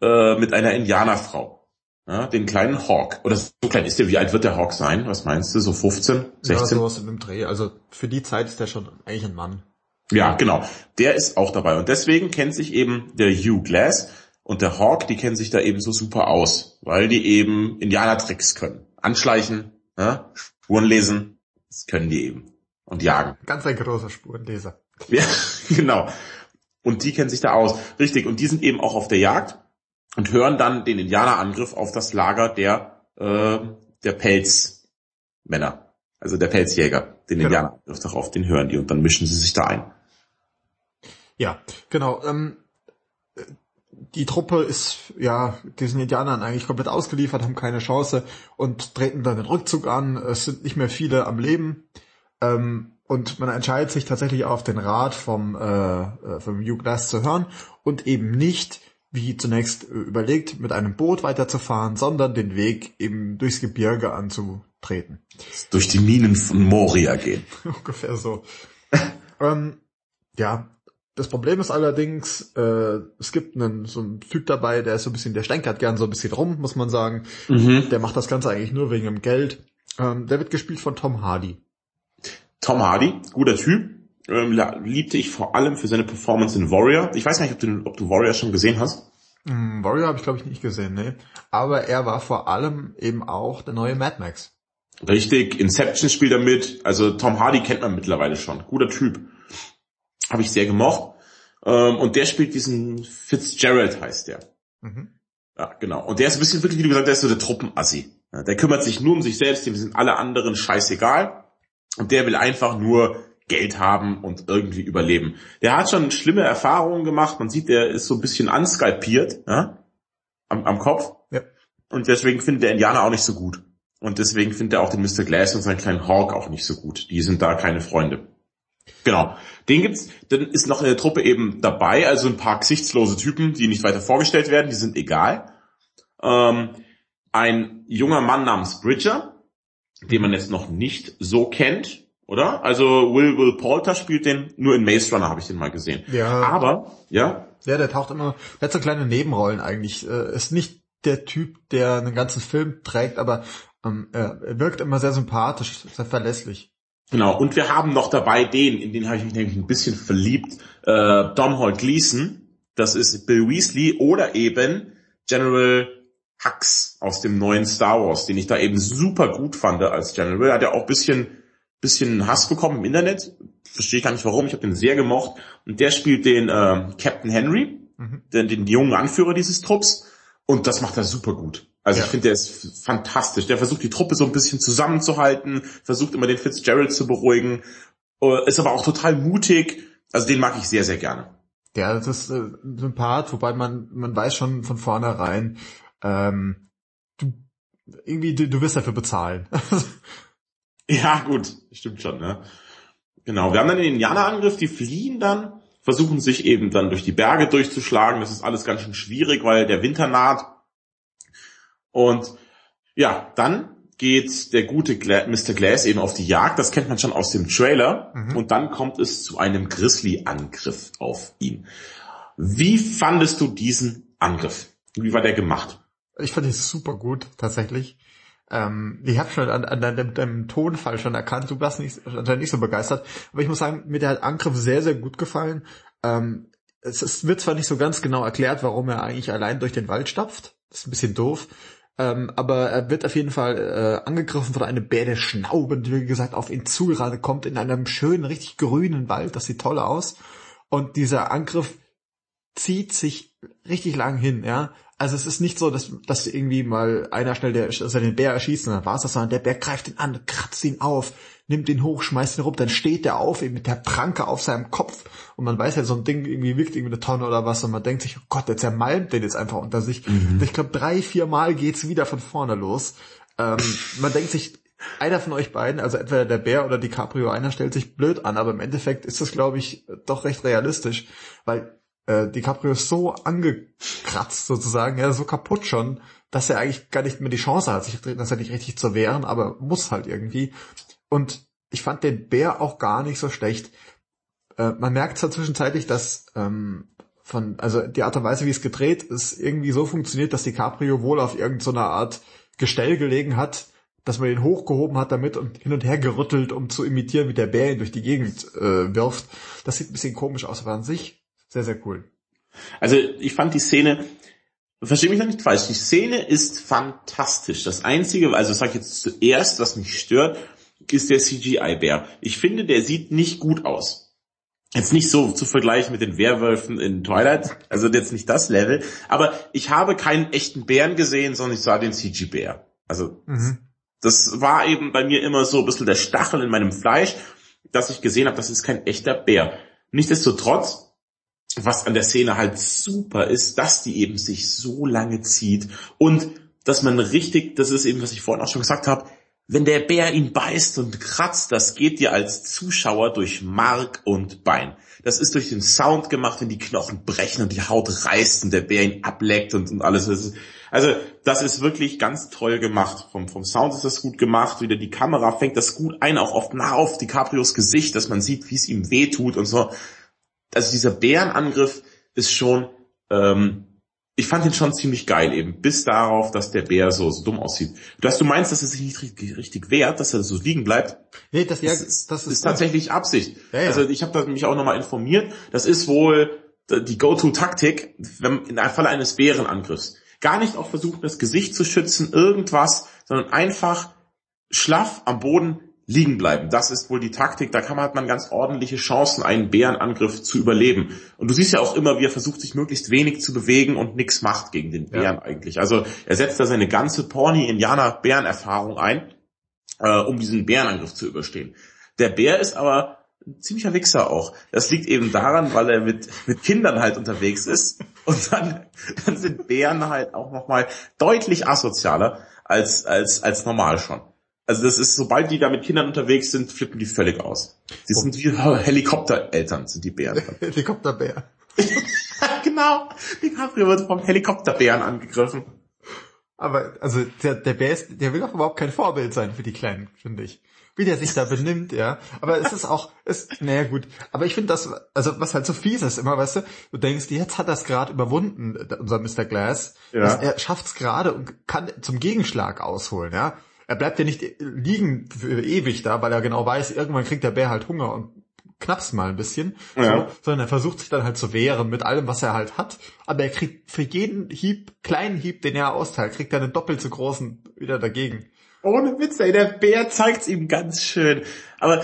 [0.00, 1.68] äh, mit einer Indianerfrau.
[2.08, 3.20] Ja, den kleinen Hawk.
[3.22, 5.06] Oder so klein ist der, wie alt wird der Hawk sein?
[5.06, 5.60] Was meinst du?
[5.60, 6.78] So 15, Ja, 16?
[6.78, 7.44] sowas in dem Dreh.
[7.44, 9.62] Also für die Zeit ist der schon eigentlich ein Mann.
[10.10, 10.64] Ja, genau.
[10.98, 11.78] Der ist auch dabei.
[11.78, 14.10] Und deswegen kennt sich eben der Hugh Glass
[14.42, 18.54] und der Hawk, die kennen sich da eben so super aus, weil die eben Indianertricks
[18.54, 18.86] können.
[19.00, 20.26] Anschleichen, ne?
[20.34, 22.52] Spuren lesen, das können die eben.
[22.84, 23.38] Und jagen.
[23.46, 24.80] Ganz ein großer Spurenleser.
[25.08, 25.24] Ja,
[25.68, 26.08] genau.
[26.82, 27.78] Und die kennen sich da aus.
[27.98, 28.26] Richtig.
[28.26, 29.58] Und die sind eben auch auf der Jagd
[30.16, 33.58] und hören dann den Indianerangriff auf das Lager der, äh,
[34.04, 35.94] der Pelzmänner.
[36.20, 37.11] Also der Pelzjäger.
[37.28, 37.48] Den genau.
[37.48, 39.84] Indianerangriff darauf, den hören die und dann mischen sie sich da ein.
[41.36, 41.58] Ja,
[41.90, 42.22] genau.
[42.24, 42.56] Ähm,
[44.14, 48.24] die Truppe ist ja diesen Indianern eigentlich komplett ausgeliefert, haben keine Chance
[48.56, 50.16] und treten dann den Rückzug an.
[50.16, 51.84] Es sind nicht mehr viele am Leben.
[52.40, 57.08] Ähm, und man entscheidet sich tatsächlich auf den Rat vom, äh, äh vom Hugh Glass
[57.08, 57.46] zu hören
[57.82, 63.60] und eben nicht, wie zunächst überlegt, mit einem Boot weiterzufahren, sondern den Weg eben durchs
[63.60, 64.14] Gebirge
[64.82, 65.20] anzutreten.
[65.70, 67.44] Durch die Minen von Moria gehen.
[67.64, 68.42] Ungefähr so.
[69.40, 69.78] ähm,
[70.36, 70.68] ja,
[71.14, 75.10] das Problem ist allerdings, äh, es gibt einen so einen Typ dabei, der ist so
[75.10, 77.24] ein bisschen, der stänkert gern so ein bisschen rum, muss man sagen.
[77.48, 77.88] Mhm.
[77.90, 79.62] Der macht das Ganze eigentlich nur wegen dem Geld.
[79.98, 81.58] Ähm, der wird gespielt von Tom Hardy.
[82.60, 83.90] Tom Hardy, guter Typ.
[84.28, 84.52] Ähm,
[84.84, 87.10] liebte ich vor allem für seine Performance in Warrior.
[87.14, 89.10] Ich weiß nicht, ob du, ob du Warrior schon gesehen hast.
[89.44, 91.16] Mm, Warrior habe ich glaube ich nicht gesehen, ne.
[91.50, 94.52] Aber er war vor allem eben auch der neue Mad Max.
[95.08, 96.80] Richtig, Inception spielt er mit.
[96.84, 98.64] Also Tom Hardy kennt man mittlerweile schon.
[98.66, 99.20] Guter Typ.
[100.30, 101.14] Habe ich sehr gemocht.
[101.64, 104.40] Ähm, und der spielt diesen Fitzgerald heißt der.
[104.80, 105.18] Mhm.
[105.58, 106.06] Ja, genau.
[106.06, 108.10] Und der ist ein bisschen wirklich, wie du gesagt hast, der ist so der Truppenassi.
[108.32, 111.44] der kümmert sich nur um sich selbst, dem sind alle anderen scheißegal.
[111.98, 115.34] Und der will einfach nur Geld haben und irgendwie überleben.
[115.60, 117.38] Der hat schon schlimme Erfahrungen gemacht.
[117.38, 119.84] Man sieht, der ist so ein bisschen anskalpiert ja?
[120.48, 121.12] am, am Kopf.
[121.30, 121.42] Ja.
[121.90, 123.62] Und deswegen findet der Indianer auch nicht so gut.
[124.02, 125.24] Und deswegen findet er auch den Mr.
[125.24, 127.08] Glass und seinen kleinen Hawk auch nicht so gut.
[127.08, 128.26] Die sind da keine Freunde.
[129.04, 129.36] Genau.
[129.68, 133.52] Den gibt's, dann ist noch in der Truppe eben dabei, also ein paar gesichtslose Typen,
[133.54, 135.52] die nicht weiter vorgestellt werden, die sind egal.
[136.20, 136.70] Ähm,
[137.30, 139.36] ein junger Mann namens Bridger,
[140.02, 142.64] den man jetzt noch nicht so kennt, oder?
[142.64, 146.02] Also Will Will Poulter spielt den, nur in Maze Runner habe ich den mal gesehen.
[146.10, 146.42] Ja.
[146.42, 147.46] Aber, ja.
[147.64, 150.08] Ja, der taucht immer, der hat so kleine Nebenrollen eigentlich.
[150.08, 153.44] Äh, ist nicht der Typ, der einen ganzen Film trägt, aber
[153.84, 156.72] ähm, er wirkt immer sehr sympathisch, sehr verlässlich.
[157.10, 159.94] Genau, und wir haben noch dabei den, in den habe ich mich nämlich ein bisschen
[159.94, 162.42] verliebt, äh, Domhnall Gleeson,
[162.74, 164.92] das ist Bill Weasley oder eben
[165.28, 165.88] General
[166.44, 170.48] Hux aus dem neuen Star Wars, den ich da eben super gut fand als General.
[170.48, 171.26] Er hat ja auch bisschen,
[171.80, 173.32] bisschen Hass bekommen im Internet.
[173.64, 174.46] Verstehe ich gar nicht warum.
[174.46, 175.40] Ich habe den sehr gemocht.
[175.66, 178.22] Und der spielt den äh, Captain Henry, mhm.
[178.32, 180.10] den, den jungen Anführer dieses Trupps.
[180.46, 181.68] Und das macht er super gut.
[181.84, 182.04] Also ja.
[182.04, 183.46] ich finde, der ist fantastisch.
[183.46, 187.62] Der versucht die Truppe so ein bisschen zusammenzuhalten, versucht immer den Fitzgerald zu beruhigen,
[188.22, 189.82] äh, ist aber auch total mutig.
[190.12, 191.34] Also den mag ich sehr, sehr gerne.
[191.76, 195.58] Ja, das ist äh, Sympath, wobei man, man weiß schon von vornherein,
[196.02, 196.68] ähm,
[197.16, 197.32] du,
[198.04, 199.48] irgendwie, du, du wirst dafür bezahlen.
[200.90, 202.42] ja, gut, stimmt schon, ne?
[203.24, 207.12] Genau, wir haben dann den Indianerangriff, die fliehen dann, versuchen sich eben dann durch die
[207.12, 208.20] Berge durchzuschlagen.
[208.20, 210.44] Das ist alles ganz schön schwierig, weil der Winter naht.
[211.92, 212.34] Und
[212.94, 215.54] ja, dann geht der gute Gla Mr.
[215.54, 216.58] Glass eben auf die Jagd.
[216.58, 218.12] Das kennt man schon aus dem Trailer.
[218.14, 218.36] Mhm.
[218.36, 221.66] Und dann kommt es zu einem Grizzly-Angriff auf ihn.
[222.36, 224.70] Wie fandest du diesen Angriff?
[224.96, 225.80] Wie war der gemacht?
[226.18, 227.98] Ich fand die super gut, tatsächlich.
[228.50, 232.50] Ähm, ich habe schon an, an deinem, deinem, Tonfall schon erkannt, du warst nicht, nicht
[232.50, 233.06] so begeistert.
[233.32, 235.64] Aber ich muss sagen, mir der Angriff sehr, sehr gut gefallen.
[236.02, 236.50] Ähm,
[236.82, 239.88] es, es wird zwar nicht so ganz genau erklärt, warum er eigentlich allein durch den
[239.88, 240.56] Wald stapft.
[240.68, 241.48] Das ist ein bisschen doof.
[242.02, 246.04] Ähm, aber er wird auf jeden Fall äh, angegriffen von einem Bär, der schnaubend, wie
[246.04, 249.36] gesagt, auf ihn zugerade kommt in einem schönen, richtig grünen Wald.
[249.36, 250.16] Das sieht toll aus.
[250.68, 251.78] Und dieser Angriff
[252.56, 253.36] zieht sich
[253.68, 254.72] richtig lang hin, ja.
[254.98, 258.32] Also es ist nicht so, dass, dass irgendwie mal einer schnell der, also den Bär
[258.32, 261.12] erschießt und dann war's das, sondern der Bär greift ihn an, kratzt ihn auf,
[261.48, 264.42] nimmt ihn hoch, schmeißt ihn rum, dann steht der auf, eben mit der Pranke auf
[264.42, 265.04] seinem Kopf
[265.36, 267.70] und man weiß ja, so ein Ding irgendwie wiegt irgendwie eine Tonne oder was und
[267.70, 270.06] man denkt sich, oh Gott, der zermalmt den jetzt einfach unter sich.
[270.06, 270.34] Mhm.
[270.34, 272.94] Und ich glaube, drei, vier Mal geht's wieder von vorne los.
[273.38, 273.58] Ähm,
[274.00, 274.62] man denkt sich,
[274.98, 278.36] einer von euch beiden, also entweder der Bär oder DiCaprio, einer stellt sich blöd an,
[278.36, 281.06] aber im Endeffekt ist das, glaube ich, doch recht realistisch,
[281.44, 286.00] weil äh, DiCaprio ist so angekratzt sozusagen, ja, so kaputt schon,
[286.30, 288.94] dass er eigentlich gar nicht mehr die Chance hat, sich dass er nicht richtig zu
[288.94, 290.52] wehren, aber muss halt irgendwie.
[291.12, 293.70] Und ich fand den Bär auch gar nicht so schlecht.
[294.56, 296.88] Äh, man merkt zwar zwischenzeitlich, dass ähm,
[297.22, 301.02] von, also die Art und Weise, wie es gedreht ist, irgendwie so funktioniert, dass DiCaprio
[301.02, 302.22] wohl auf irgendeiner Art
[302.56, 303.66] Gestell gelegen hat,
[304.06, 307.34] dass man ihn hochgehoben hat damit und hin und her gerüttelt, um zu imitieren, wie
[307.34, 309.26] der Bär ihn durch die Gegend äh, wirft.
[309.64, 312.04] Das sieht ein bisschen komisch aus, aber an sich sehr, sehr cool.
[312.80, 314.06] Also ich fand die Szene,
[314.82, 317.64] verstehe mich noch nicht falsch, die Szene ist fantastisch.
[317.64, 320.38] Das Einzige, also sag ich jetzt zuerst, was mich stört,
[320.90, 322.06] ist der CGI-Bär.
[322.20, 324.02] Ich finde, der sieht nicht gut aus.
[324.74, 328.82] Jetzt nicht so zu vergleichen mit den Werwölfen in Twilight, also jetzt nicht das Level,
[329.08, 332.66] aber ich habe keinen echten Bären gesehen, sondern ich sah den CG-Bär.
[332.88, 333.58] Also mhm.
[334.00, 337.16] das war eben bei mir immer so ein bisschen der Stachel in meinem Fleisch,
[337.70, 339.58] dass ich gesehen habe, das ist kein echter Bär.
[339.90, 340.94] Nichtsdestotrotz,
[341.56, 345.68] was an der Szene halt super ist, dass die eben sich so lange zieht
[345.98, 346.30] und
[346.64, 349.01] dass man richtig, das ist eben, was ich vorhin auch schon gesagt habe,
[349.48, 354.44] wenn der Bär ihn beißt und kratzt, das geht dir als Zuschauer durch Mark und
[354.44, 354.76] Bein.
[355.02, 358.52] Das ist durch den Sound gemacht, wenn die Knochen brechen und die Haut reißt und
[358.52, 360.08] der Bär ihn ableckt und, und alles.
[360.70, 363.08] also das ist wirklich ganz toll gemacht.
[363.10, 364.60] Vom, vom Sound ist das gut gemacht.
[364.60, 368.22] Wieder die Kamera fängt das gut ein, auch oft nah auf DiCaprios Gesicht, dass man
[368.22, 369.70] sieht, wie es ihm weh tut und so.
[370.54, 371.82] Also dieser Bärenangriff
[372.14, 372.68] ist schon
[373.10, 373.71] ähm,
[374.14, 377.38] ich fand ihn schon ziemlich geil eben, bis darauf, dass der Bär so, so dumm
[377.38, 377.70] aussieht.
[378.00, 380.98] Dass du meinst, dass er sich nicht richtig, richtig wehrt, dass er so liegen bleibt.
[381.30, 383.36] Nee, das, das, ist, das ist, ist tatsächlich Absicht.
[383.52, 383.66] Ja, ja.
[383.68, 385.32] Also ich habe mich auch nochmal informiert.
[385.50, 386.30] Das ist wohl
[386.70, 389.96] die Go-To-Taktik im Falle eines Bärenangriffs.
[390.20, 393.94] Gar nicht auch versuchen, das Gesicht zu schützen, irgendwas, sondern einfach
[394.50, 396.48] schlaff am Boden liegen bleiben.
[396.50, 397.52] Das ist wohl die Taktik.
[397.52, 401.00] Da kann man, hat man ganz ordentliche Chancen, einen Bärenangriff zu überleben.
[401.16, 403.96] Und du siehst ja auch immer, wie er versucht, sich möglichst wenig zu bewegen und
[403.96, 405.22] nichts macht gegen den Bären ja.
[405.22, 405.58] eigentlich.
[405.58, 409.14] Also er setzt da seine ganze Porny-Indianer-Bärenerfahrung ein,
[409.80, 411.54] äh, um diesen Bärenangriff zu überstehen.
[411.98, 414.34] Der Bär ist aber ein ziemlicher Wichser auch.
[414.50, 417.80] Das liegt eben daran, weil er mit, mit Kindern halt unterwegs ist.
[418.04, 418.66] Und dann,
[419.06, 420.66] dann sind Bären halt auch nochmal
[420.98, 424.00] deutlich asozialer als, als, als normal schon.
[424.46, 427.60] Also das ist, sobald die da mit Kindern unterwegs sind, flippen die völlig aus.
[427.88, 430.22] Die sind wie Helikoptereltern, sind die Bären.
[430.40, 431.24] Helikopterbär.
[432.44, 432.88] genau.
[433.22, 435.44] DiCaprio wird vom Helikopterbären angegriffen.
[436.36, 439.52] Aber, also, der, der Bär ist, der will doch überhaupt kein Vorbild sein für die
[439.52, 440.42] Kleinen, finde ich.
[440.74, 441.98] Wie der sich da benimmt, ja.
[442.20, 443.86] Aber es ist auch, es, naja, gut.
[444.10, 447.10] Aber ich finde das, also, was halt so fies ist immer, weißt du, du denkst,
[447.10, 449.24] jetzt hat er es gerade überwunden, unser Mr.
[449.24, 449.74] Glass.
[449.92, 450.14] Ja.
[450.14, 453.36] Er schafft es gerade und kann zum Gegenschlag ausholen, ja
[453.72, 457.30] er bleibt ja nicht liegen für ewig da, weil er genau weiß, irgendwann kriegt der
[457.30, 458.10] Bär halt Hunger und
[458.60, 460.10] knappst mal ein bisschen, ja.
[460.10, 462.78] so, sondern er versucht sich dann halt zu wehren mit allem, was er halt hat,
[463.06, 466.82] aber er kriegt für jeden Hieb, kleinen Hieb, den er austeilt, kriegt er einen doppelt
[466.82, 468.26] so großen wieder dagegen.
[468.62, 471.22] Ohne Witz, ey, der Bär zeigt's ihm ganz schön.
[471.58, 471.82] Aber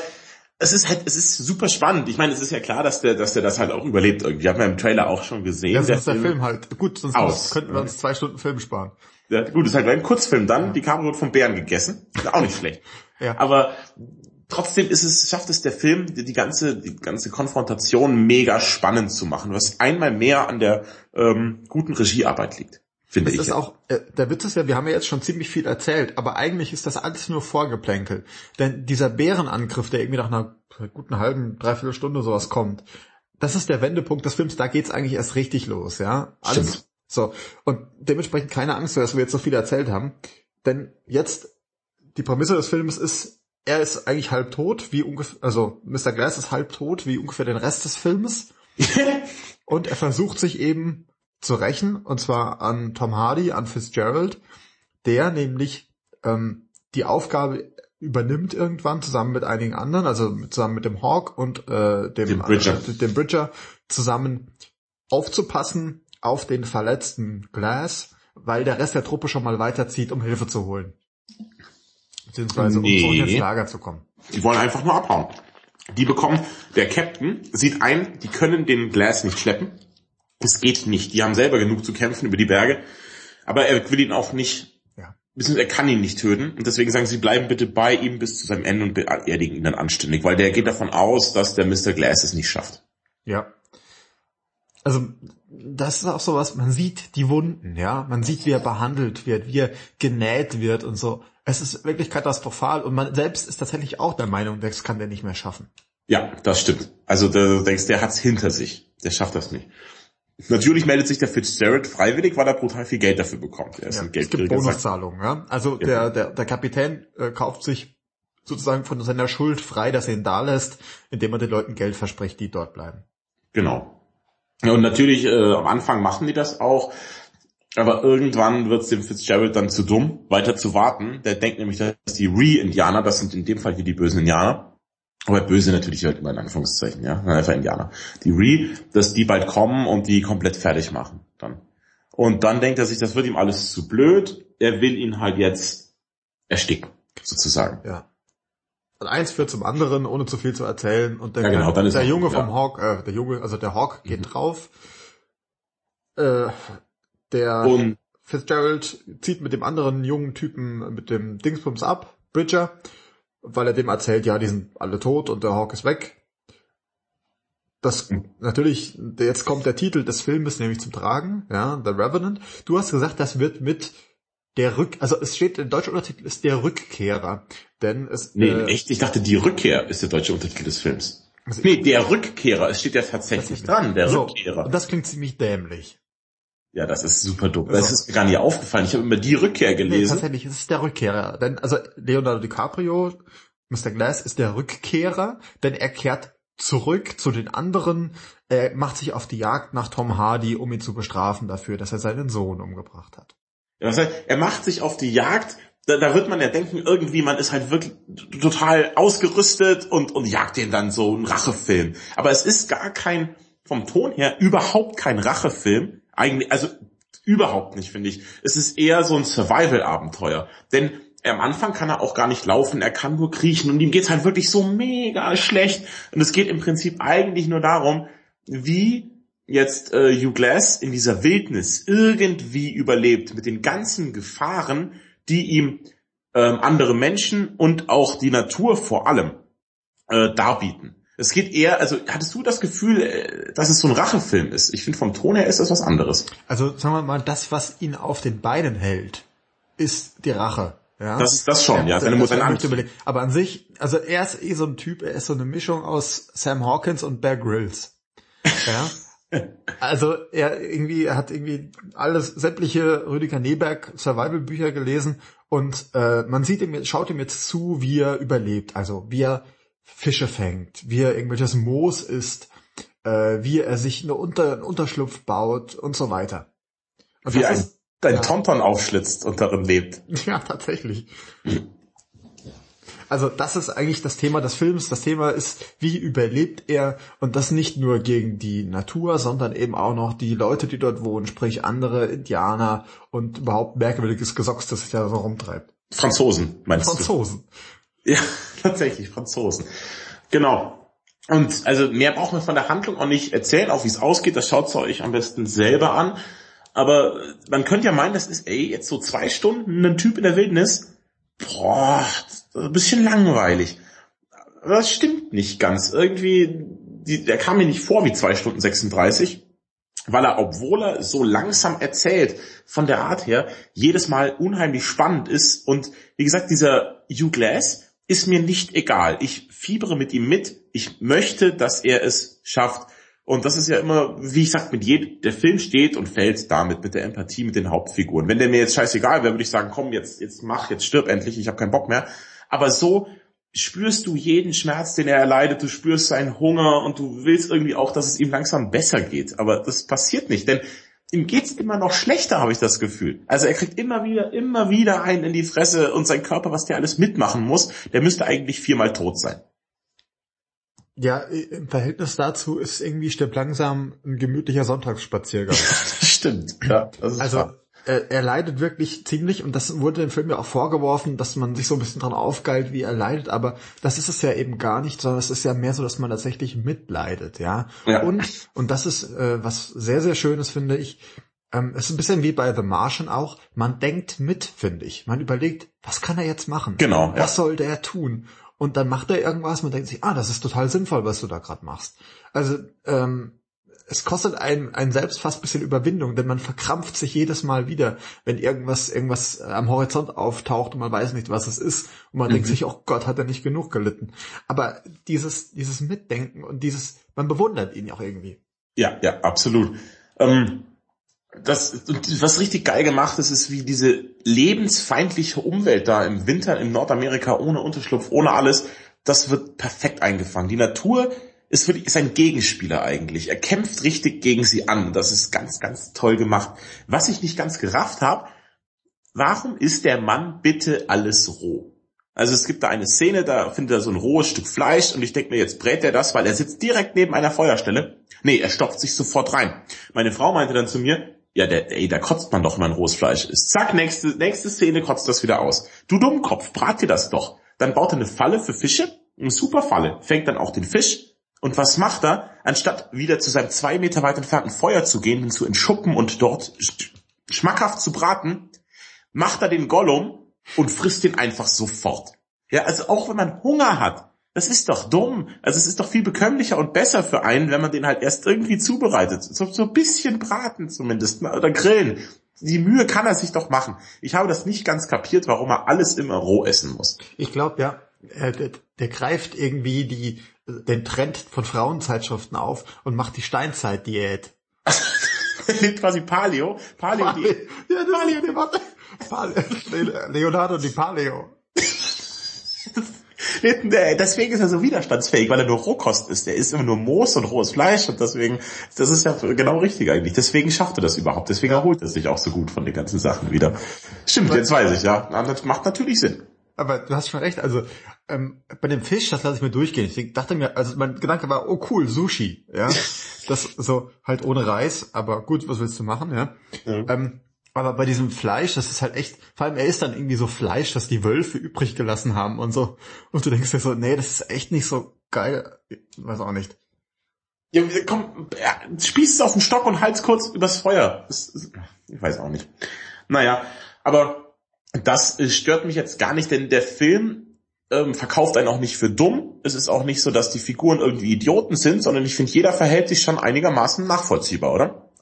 [0.60, 2.08] es ist halt, es ist super spannend.
[2.08, 4.48] Ich meine, es ist ja klar, dass der, dass der das halt auch überlebt irgendwie.
[4.48, 5.74] Haben wir im Trailer auch schon gesehen.
[5.74, 6.78] Das ist der, der Film halt.
[6.78, 7.50] Gut, sonst aus.
[7.50, 8.90] könnten wir uns zwei Stunden Film sparen.
[9.28, 10.66] Ja, gut, ist halt ein Kurzfilm dann.
[10.66, 10.72] Ja.
[10.72, 12.06] Die Kamera wird vom Bären gegessen.
[12.14, 12.82] Ist auch nicht schlecht.
[13.20, 13.38] ja.
[13.38, 13.74] Aber
[14.48, 19.12] trotzdem ist es, schafft es der Film, die, die, ganze, die ganze Konfrontation mega spannend
[19.12, 22.80] zu machen, was einmal mehr an der ähm, guten Regiearbeit liegt.
[23.10, 23.38] Finde ich.
[23.38, 26.18] Ist auch, äh, der Witz ist ja, wir haben ja jetzt schon ziemlich viel erzählt,
[26.18, 28.24] aber eigentlich ist das alles nur Vorgeplänkel.
[28.58, 30.56] Denn dieser Bärenangriff, der irgendwie nach einer
[30.92, 32.84] guten halben, dreiviertel Stunde sowas kommt,
[33.40, 36.36] das ist der Wendepunkt des Films, da geht's eigentlich erst richtig los, ja.
[36.42, 36.88] Alles, Stimmt.
[37.06, 37.32] So.
[37.64, 40.12] Und dementsprechend keine Angst, dass wir jetzt so viel erzählt haben.
[40.66, 41.48] Denn jetzt,
[42.18, 46.12] die Prämisse des Films ist, er ist eigentlich halb tot, wie ungefähr, also Mr.
[46.12, 48.48] Glass ist halb tot, wie ungefähr den Rest des Films.
[49.64, 51.07] und er versucht sich eben
[51.40, 54.40] zu rächen, und zwar an Tom Hardy, an Fitzgerald,
[55.06, 55.92] der nämlich
[56.24, 61.68] ähm, die Aufgabe übernimmt irgendwann zusammen mit einigen anderen, also zusammen mit dem Hawk und
[61.68, 62.74] äh, dem, dem, Bridger.
[62.74, 63.50] Äh, dem Bridger
[63.88, 64.52] zusammen
[65.10, 70.46] aufzupassen, auf den verletzten Glass, weil der Rest der Truppe schon mal weiterzieht, um Hilfe
[70.46, 70.92] zu holen.
[72.26, 73.04] Beziehungsweise nee.
[73.04, 74.02] um ins Lager zu kommen.
[74.32, 75.26] Die wollen einfach nur abhauen.
[75.96, 76.40] Die bekommen,
[76.76, 79.72] der Captain sieht ein, die können den Glass nicht schleppen.
[80.40, 81.12] Es geht nicht.
[81.12, 82.80] Die haben selber genug zu kämpfen über die Berge.
[83.44, 85.14] Aber er will ihn auch nicht, ja.
[85.36, 86.52] er kann ihn nicht töten.
[86.52, 89.64] Und deswegen sagen sie, bleiben bitte bei ihm bis zu seinem Ende und beerdigen ihn
[89.64, 91.92] dann anständig, weil der geht davon aus, dass der Mr.
[91.92, 92.82] Glass es nicht schafft.
[93.24, 93.52] Ja.
[94.84, 95.08] Also
[95.50, 99.26] das ist auch so was, man sieht die Wunden, ja, man sieht, wie er behandelt
[99.26, 101.24] wird, wie er genäht wird und so.
[101.44, 105.08] Es ist wirklich katastrophal und man selbst ist tatsächlich auch der Meinung, das kann der
[105.08, 105.68] nicht mehr schaffen.
[106.06, 106.90] Ja, das stimmt.
[107.06, 108.90] Also du denkst, der hat's hinter sich.
[109.04, 109.68] Der schafft das nicht.
[110.46, 113.80] Natürlich meldet sich der Fitzgerald freiwillig, weil er brutal viel Geld dafür bekommt.
[113.80, 115.44] Er ist ja, ein es gibt Bonuszahlungen, ja.
[115.48, 115.86] Also ja.
[115.86, 117.96] Der, der, der Kapitän äh, kauft sich
[118.44, 120.78] sozusagen von seiner Schuld frei, dass er ihn da lässt,
[121.10, 123.02] indem er den Leuten Geld verspricht, die dort bleiben.
[123.52, 124.00] Genau.
[124.62, 126.92] Ja, und natürlich, äh, am Anfang machen die das auch,
[127.76, 131.20] aber irgendwann wird es dem Fitzgerald dann zu dumm, weiter zu warten.
[131.24, 134.77] Der denkt nämlich, dass die Re-Indianer, das sind in dem Fall hier die bösen Indianer,
[135.28, 137.90] aber böse natürlich halt immer in Anführungszeichen, ja, einfach Indianer.
[138.24, 141.60] Die Re, dass die bald kommen und die komplett fertig machen dann.
[142.12, 144.44] Und dann denkt er sich, das wird ihm alles zu blöd.
[144.58, 145.94] Er will ihn halt jetzt
[146.48, 146.90] ersticken,
[147.22, 147.86] sozusagen.
[147.86, 148.10] Ja.
[149.00, 151.20] eins führt zum anderen, ohne zu viel zu erzählen.
[151.20, 152.30] Und der, Ja, genau, der Junge ja.
[152.30, 154.24] vom Hawk, äh, der Junge, also der Hawk geht Mhm.
[154.24, 154.70] drauf.
[156.16, 156.48] Äh,
[157.30, 162.72] der Und Fitzgerald zieht mit dem anderen jungen Typen mit dem Dingsbums ab, Bridger,
[163.42, 166.16] weil er dem erzählt, ja, die sind alle tot und der Hawk ist weg.
[167.80, 168.24] Das Mhm.
[168.40, 172.40] natürlich, jetzt kommt der Titel des Filmes nämlich zum Tragen, ja, The Revenant.
[172.64, 173.92] Du hast gesagt, das wird mit
[174.56, 177.46] der Rück, also es steht, der deutsche Untertitel ist der Rückkehrer,
[177.80, 181.30] denn es nee, äh, echt, ich dachte, die Rückkehr ist der deutsche Untertitel des Films.
[181.44, 184.66] also- Nee, der Rückkehrer, es steht ja tatsächlich dran, der so, Rückkehrer.
[184.66, 185.97] Und das klingt ziemlich dämlich.
[186.78, 187.66] Ja, das ist super dumm.
[187.68, 188.84] Das ist mir gar nicht aufgefallen.
[188.84, 190.10] Ich habe immer die Rückkehr Nee, gelesen.
[190.12, 191.36] tatsächlich, es ist der Rückkehrer.
[191.36, 193.14] Denn, also Leonardo DiCaprio,
[193.68, 193.90] Mr.
[193.90, 198.12] Glass, ist der Rückkehrer, denn er kehrt zurück zu den anderen,
[198.48, 201.90] er macht sich auf die Jagd nach Tom Hardy, um ihn zu bestrafen dafür, dass
[201.90, 203.34] er seinen Sohn umgebracht hat.
[203.80, 205.56] Ja, das heißt, er macht sich auf die Jagd.
[205.86, 207.92] Da, da wird man ja denken, irgendwie, man ist halt wirklich
[208.40, 211.94] total ausgerüstet und, und jagt den dann so einen Rachefilm.
[212.14, 216.02] Aber es ist gar kein, vom Ton her, überhaupt kein Rachefilm.
[216.18, 216.68] Eigentlich, also
[217.24, 218.22] überhaupt nicht, finde ich.
[218.42, 220.48] Es ist eher so ein Survival-Abenteuer.
[220.72, 220.90] Denn
[221.24, 224.10] am Anfang kann er auch gar nicht laufen, er kann nur kriechen und ihm geht's
[224.10, 225.86] halt wirklich so mega schlecht.
[226.12, 228.08] Und es geht im Prinzip eigentlich nur darum,
[228.46, 229.10] wie
[229.46, 234.92] jetzt äh, Hugh Glass in dieser Wildnis irgendwie überlebt mit den ganzen Gefahren,
[235.28, 235.80] die ihm
[236.34, 239.32] ähm, andere Menschen und auch die Natur vor allem
[240.08, 240.94] äh, darbieten.
[241.18, 244.72] Es geht eher, also hattest du das Gefühl, äh, dass es so ein Rachefilm ist?
[244.72, 246.26] Ich finde vom Ton her ist das was anderes.
[246.46, 249.24] Also sagen wir mal, das, was ihn auf den Beinen hält,
[249.76, 250.78] ist die Rache.
[251.00, 251.18] Ja?
[251.18, 252.00] Das ist das schon, ja.
[252.00, 252.90] Seine Das- Mutter überlegen.
[253.04, 255.84] Aber an sich, also er ist eh so ein Typ, er ist so eine Mischung
[255.84, 257.96] aus Sam Hawkins und Bear Grylls.
[258.66, 258.88] Ja.
[259.78, 266.22] Also er irgendwie er hat irgendwie alles sämtliche Rüdiger Neberg Survival Bücher gelesen und äh,
[266.22, 269.44] man sieht ihm schaut ihm jetzt zu, wie er überlebt, also wie er
[269.94, 272.48] Fische fängt, wie er irgendwelches Moos isst,
[273.04, 276.52] äh, wie er sich eine Unter, einen Unterschlupf baut und so weiter.
[277.24, 278.20] Und Wie ein, ist- ein ja.
[278.20, 280.02] Tonton aufschlitzt und darin lebt.
[280.26, 281.08] Ja, tatsächlich.
[283.08, 284.88] Also das ist eigentlich das Thema des Films.
[284.90, 289.74] Das Thema ist, wie überlebt er und das nicht nur gegen die Natur, sondern eben
[289.74, 294.82] auch noch die Leute, die dort wohnen, sprich andere Indianer und überhaupt merkwürdiges Gesocks, das
[294.82, 295.72] sich da so rumtreibt.
[295.90, 296.92] Franzosen, meinst du?
[296.96, 297.44] Franzosen.
[298.08, 298.18] Ja,
[298.62, 299.66] tatsächlich, Franzosen.
[300.30, 300.90] Genau.
[301.28, 304.34] Und also mehr braucht man von der Handlung auch nicht erzählen, auch wie es ausgeht,
[304.34, 306.16] das schaut euch am besten selber an.
[306.72, 310.22] Aber man könnte ja meinen, das ist, ey, jetzt so zwei Stunden ein Typ in
[310.22, 310.94] der Wildnis.
[311.36, 312.06] Boah,
[312.54, 313.78] ein bisschen langweilig.
[314.66, 315.92] Das stimmt nicht ganz.
[315.92, 316.64] Irgendwie,
[317.06, 319.46] die, der kam mir nicht vor wie zwei Stunden 36,
[320.06, 325.28] weil er, obwohl er so langsam erzählt, von der Art her, jedes Mal unheimlich spannend
[325.28, 325.68] ist.
[325.68, 329.18] Und wie gesagt, dieser Hugh Glass ist mir nicht egal.
[329.20, 330.56] Ich fiebere mit ihm mit.
[330.72, 332.90] Ich möchte, dass er es schafft.
[333.24, 336.50] Und das ist ja immer, wie ich sag, mit jedem, der Film steht und fällt
[336.50, 338.26] damit mit der Empathie mit den Hauptfiguren.
[338.26, 341.08] Wenn der mir jetzt scheißegal wäre, würde ich sagen, komm, jetzt, jetzt mach, jetzt stirb
[341.08, 342.08] endlich, ich habe keinen Bock mehr.
[342.48, 343.08] Aber so
[343.52, 347.74] spürst du jeden Schmerz, den er erleidet, du spürst seinen Hunger und du willst irgendwie
[347.74, 349.38] auch, dass es ihm langsam besser geht.
[349.38, 350.60] Aber das passiert nicht, denn
[351.10, 353.22] ihm geht's immer noch schlechter, habe ich das Gefühl.
[353.26, 356.66] Also er kriegt immer wieder, immer wieder einen in die Fresse und sein Körper, was
[356.66, 359.40] der alles mitmachen muss, der müsste eigentlich viermal tot sein.
[361.00, 365.54] Ja, im Verhältnis dazu ist irgendwie stirbt langsam ein gemütlicher Sonntagsspaziergang.
[366.02, 366.90] Stimmt, ja.
[367.00, 367.54] Also wahr.
[367.88, 371.54] Er, er leidet wirklich ziemlich und das wurde dem Film ja auch vorgeworfen, dass man
[371.54, 374.58] sich so ein bisschen dran aufgeilt, wie er leidet, aber das ist es ja eben
[374.58, 377.68] gar nicht, sondern es ist ja mehr so, dass man tatsächlich mitleidet, ja.
[377.86, 378.02] Ja.
[378.02, 381.00] Und und das ist äh, was sehr sehr schönes finde ich.
[381.50, 383.38] Ähm, es ist ein bisschen wie bei The Martian auch.
[383.54, 385.06] Man denkt mit, finde ich.
[385.06, 386.74] Man überlegt, was kann er jetzt machen?
[386.76, 387.22] Genau, ja.
[387.22, 388.26] Was sollte er tun?
[388.58, 391.26] Und dann macht er irgendwas, man denkt sich, ah, das ist total sinnvoll, was du
[391.26, 391.98] da gerade machst.
[392.32, 393.37] Also ähm,
[393.90, 397.68] es kostet einen, einen selbst fast ein bisschen Überwindung, denn man verkrampft sich jedes Mal
[397.68, 401.88] wieder, wenn irgendwas, irgendwas am Horizont auftaucht und man weiß nicht, was es ist.
[402.12, 402.50] Und man denkt Mhm.
[402.50, 404.12] sich, oh Gott, hat er nicht genug gelitten.
[404.46, 408.38] Aber dieses, dieses Mitdenken und dieses, man bewundert ihn auch irgendwie.
[408.76, 409.76] Ja, ja, absolut.
[410.18, 410.64] Ähm,
[411.42, 411.82] das,
[412.20, 417.38] was richtig geil gemacht ist, ist wie diese lebensfeindliche Umwelt da im Winter in Nordamerika
[417.38, 418.66] ohne Unterschlupf, ohne alles,
[419.04, 420.48] das wird perfekt eingefangen.
[420.48, 421.10] Die Natur
[421.48, 423.28] ist wirklich, ist ein Gegenspieler eigentlich.
[423.28, 424.92] Er kämpft richtig gegen sie an.
[424.92, 426.58] Das ist ganz, ganz toll gemacht.
[426.86, 428.28] Was ich nicht ganz gerafft habe,
[429.14, 431.74] warum ist der Mann bitte alles roh?
[432.14, 435.02] Also es gibt da eine Szene, da findet er so ein rohes Stück Fleisch und
[435.02, 438.00] ich denke mir, jetzt brät er das, weil er sitzt direkt neben einer Feuerstelle.
[438.24, 439.62] Nee, er stopft sich sofort rein.
[439.94, 442.72] Meine Frau meinte dann zu mir, ja, der, ey, da kotzt man doch, wenn man
[442.72, 443.50] rohes Fleisch isst.
[443.50, 445.68] Zack, nächste, nächste Szene kotzt das wieder aus.
[445.86, 447.38] Du Dummkopf, brat dir das doch.
[447.58, 451.07] Dann baut er eine Falle für Fische, eine super Falle, fängt dann auch den Fisch.
[451.40, 452.30] Und was macht er?
[452.44, 456.20] Anstatt wieder zu seinem zwei Meter weit entfernten Feuer zu gehen, ihn zu entschuppen und
[456.20, 456.52] dort
[457.30, 458.50] schmackhaft zu braten,
[459.12, 462.12] macht er den Gollum und frisst ihn einfach sofort.
[462.50, 465.28] Ja, also auch wenn man Hunger hat, das ist doch dumm.
[465.42, 468.26] Also es ist doch viel bekömmlicher und besser für einen, wenn man den halt erst
[468.26, 469.22] irgendwie zubereitet.
[469.22, 471.98] So, so ein bisschen braten zumindest oder grillen.
[472.40, 473.76] Die Mühe kann er sich doch machen.
[474.00, 476.98] Ich habe das nicht ganz kapiert, warum er alles immer roh essen muss.
[477.16, 483.16] Ich glaube, ja, der, der greift irgendwie die, den Trend von Frauenzeitschriften auf und macht
[483.16, 484.34] die Steinzeit-Diät.
[485.78, 486.58] quasi Paleo.
[486.78, 487.22] Paleo, Paleo.
[487.22, 488.60] Die, ja, Paleo, die, warte.
[489.08, 491.36] Paleo, Leonardo di Paleo.
[493.42, 496.26] deswegen ist er so widerstandsfähig, weil er nur Rohkost ist.
[496.26, 498.38] Der isst immer nur Moos und rohes Fleisch und deswegen,
[498.76, 500.14] das ist ja genau richtig eigentlich.
[500.14, 501.28] Deswegen schafft er das überhaupt.
[501.28, 503.54] Deswegen erholt er sich auch so gut von den ganzen Sachen wieder.
[504.06, 505.08] Stimmt, jetzt weiß ich, ja.
[505.10, 506.22] Das macht natürlich Sinn.
[506.58, 507.62] Aber du hast schon recht, also
[508.08, 509.88] ähm, bei dem Fisch, das lasse ich mir durchgehen.
[509.94, 512.68] Ich dachte mir, also mein Gedanke war, oh cool, Sushi, ja.
[513.28, 516.34] Das so halt ohne Reis, aber gut, was willst du machen, ja.
[516.64, 516.88] ja.
[516.88, 517.20] Ähm,
[517.52, 520.26] aber bei diesem Fleisch, das ist halt echt, vor allem er ist dann irgendwie so
[520.26, 522.78] Fleisch, das die Wölfe übrig gelassen haben und so.
[523.12, 525.58] Und du denkst dir so, nee, das ist echt nicht so geil.
[525.68, 526.56] Ich weiß auch nicht.
[527.52, 528.28] Ja, komm,
[528.78, 531.04] spieß es auf den Stock und halt's kurz übers Feuer.
[531.08, 531.52] Das, das,
[531.88, 532.48] ich weiß auch nicht.
[533.08, 533.42] Naja,
[533.84, 534.27] aber
[534.72, 538.90] das stört mich jetzt gar nicht, denn der Film ähm, verkauft einen auch nicht für
[538.90, 539.40] dumm.
[539.42, 542.52] Es ist auch nicht so, dass die Figuren irgendwie Idioten sind, sondern ich finde, jeder
[542.52, 544.92] verhält sich schon einigermaßen nachvollziehbar, oder?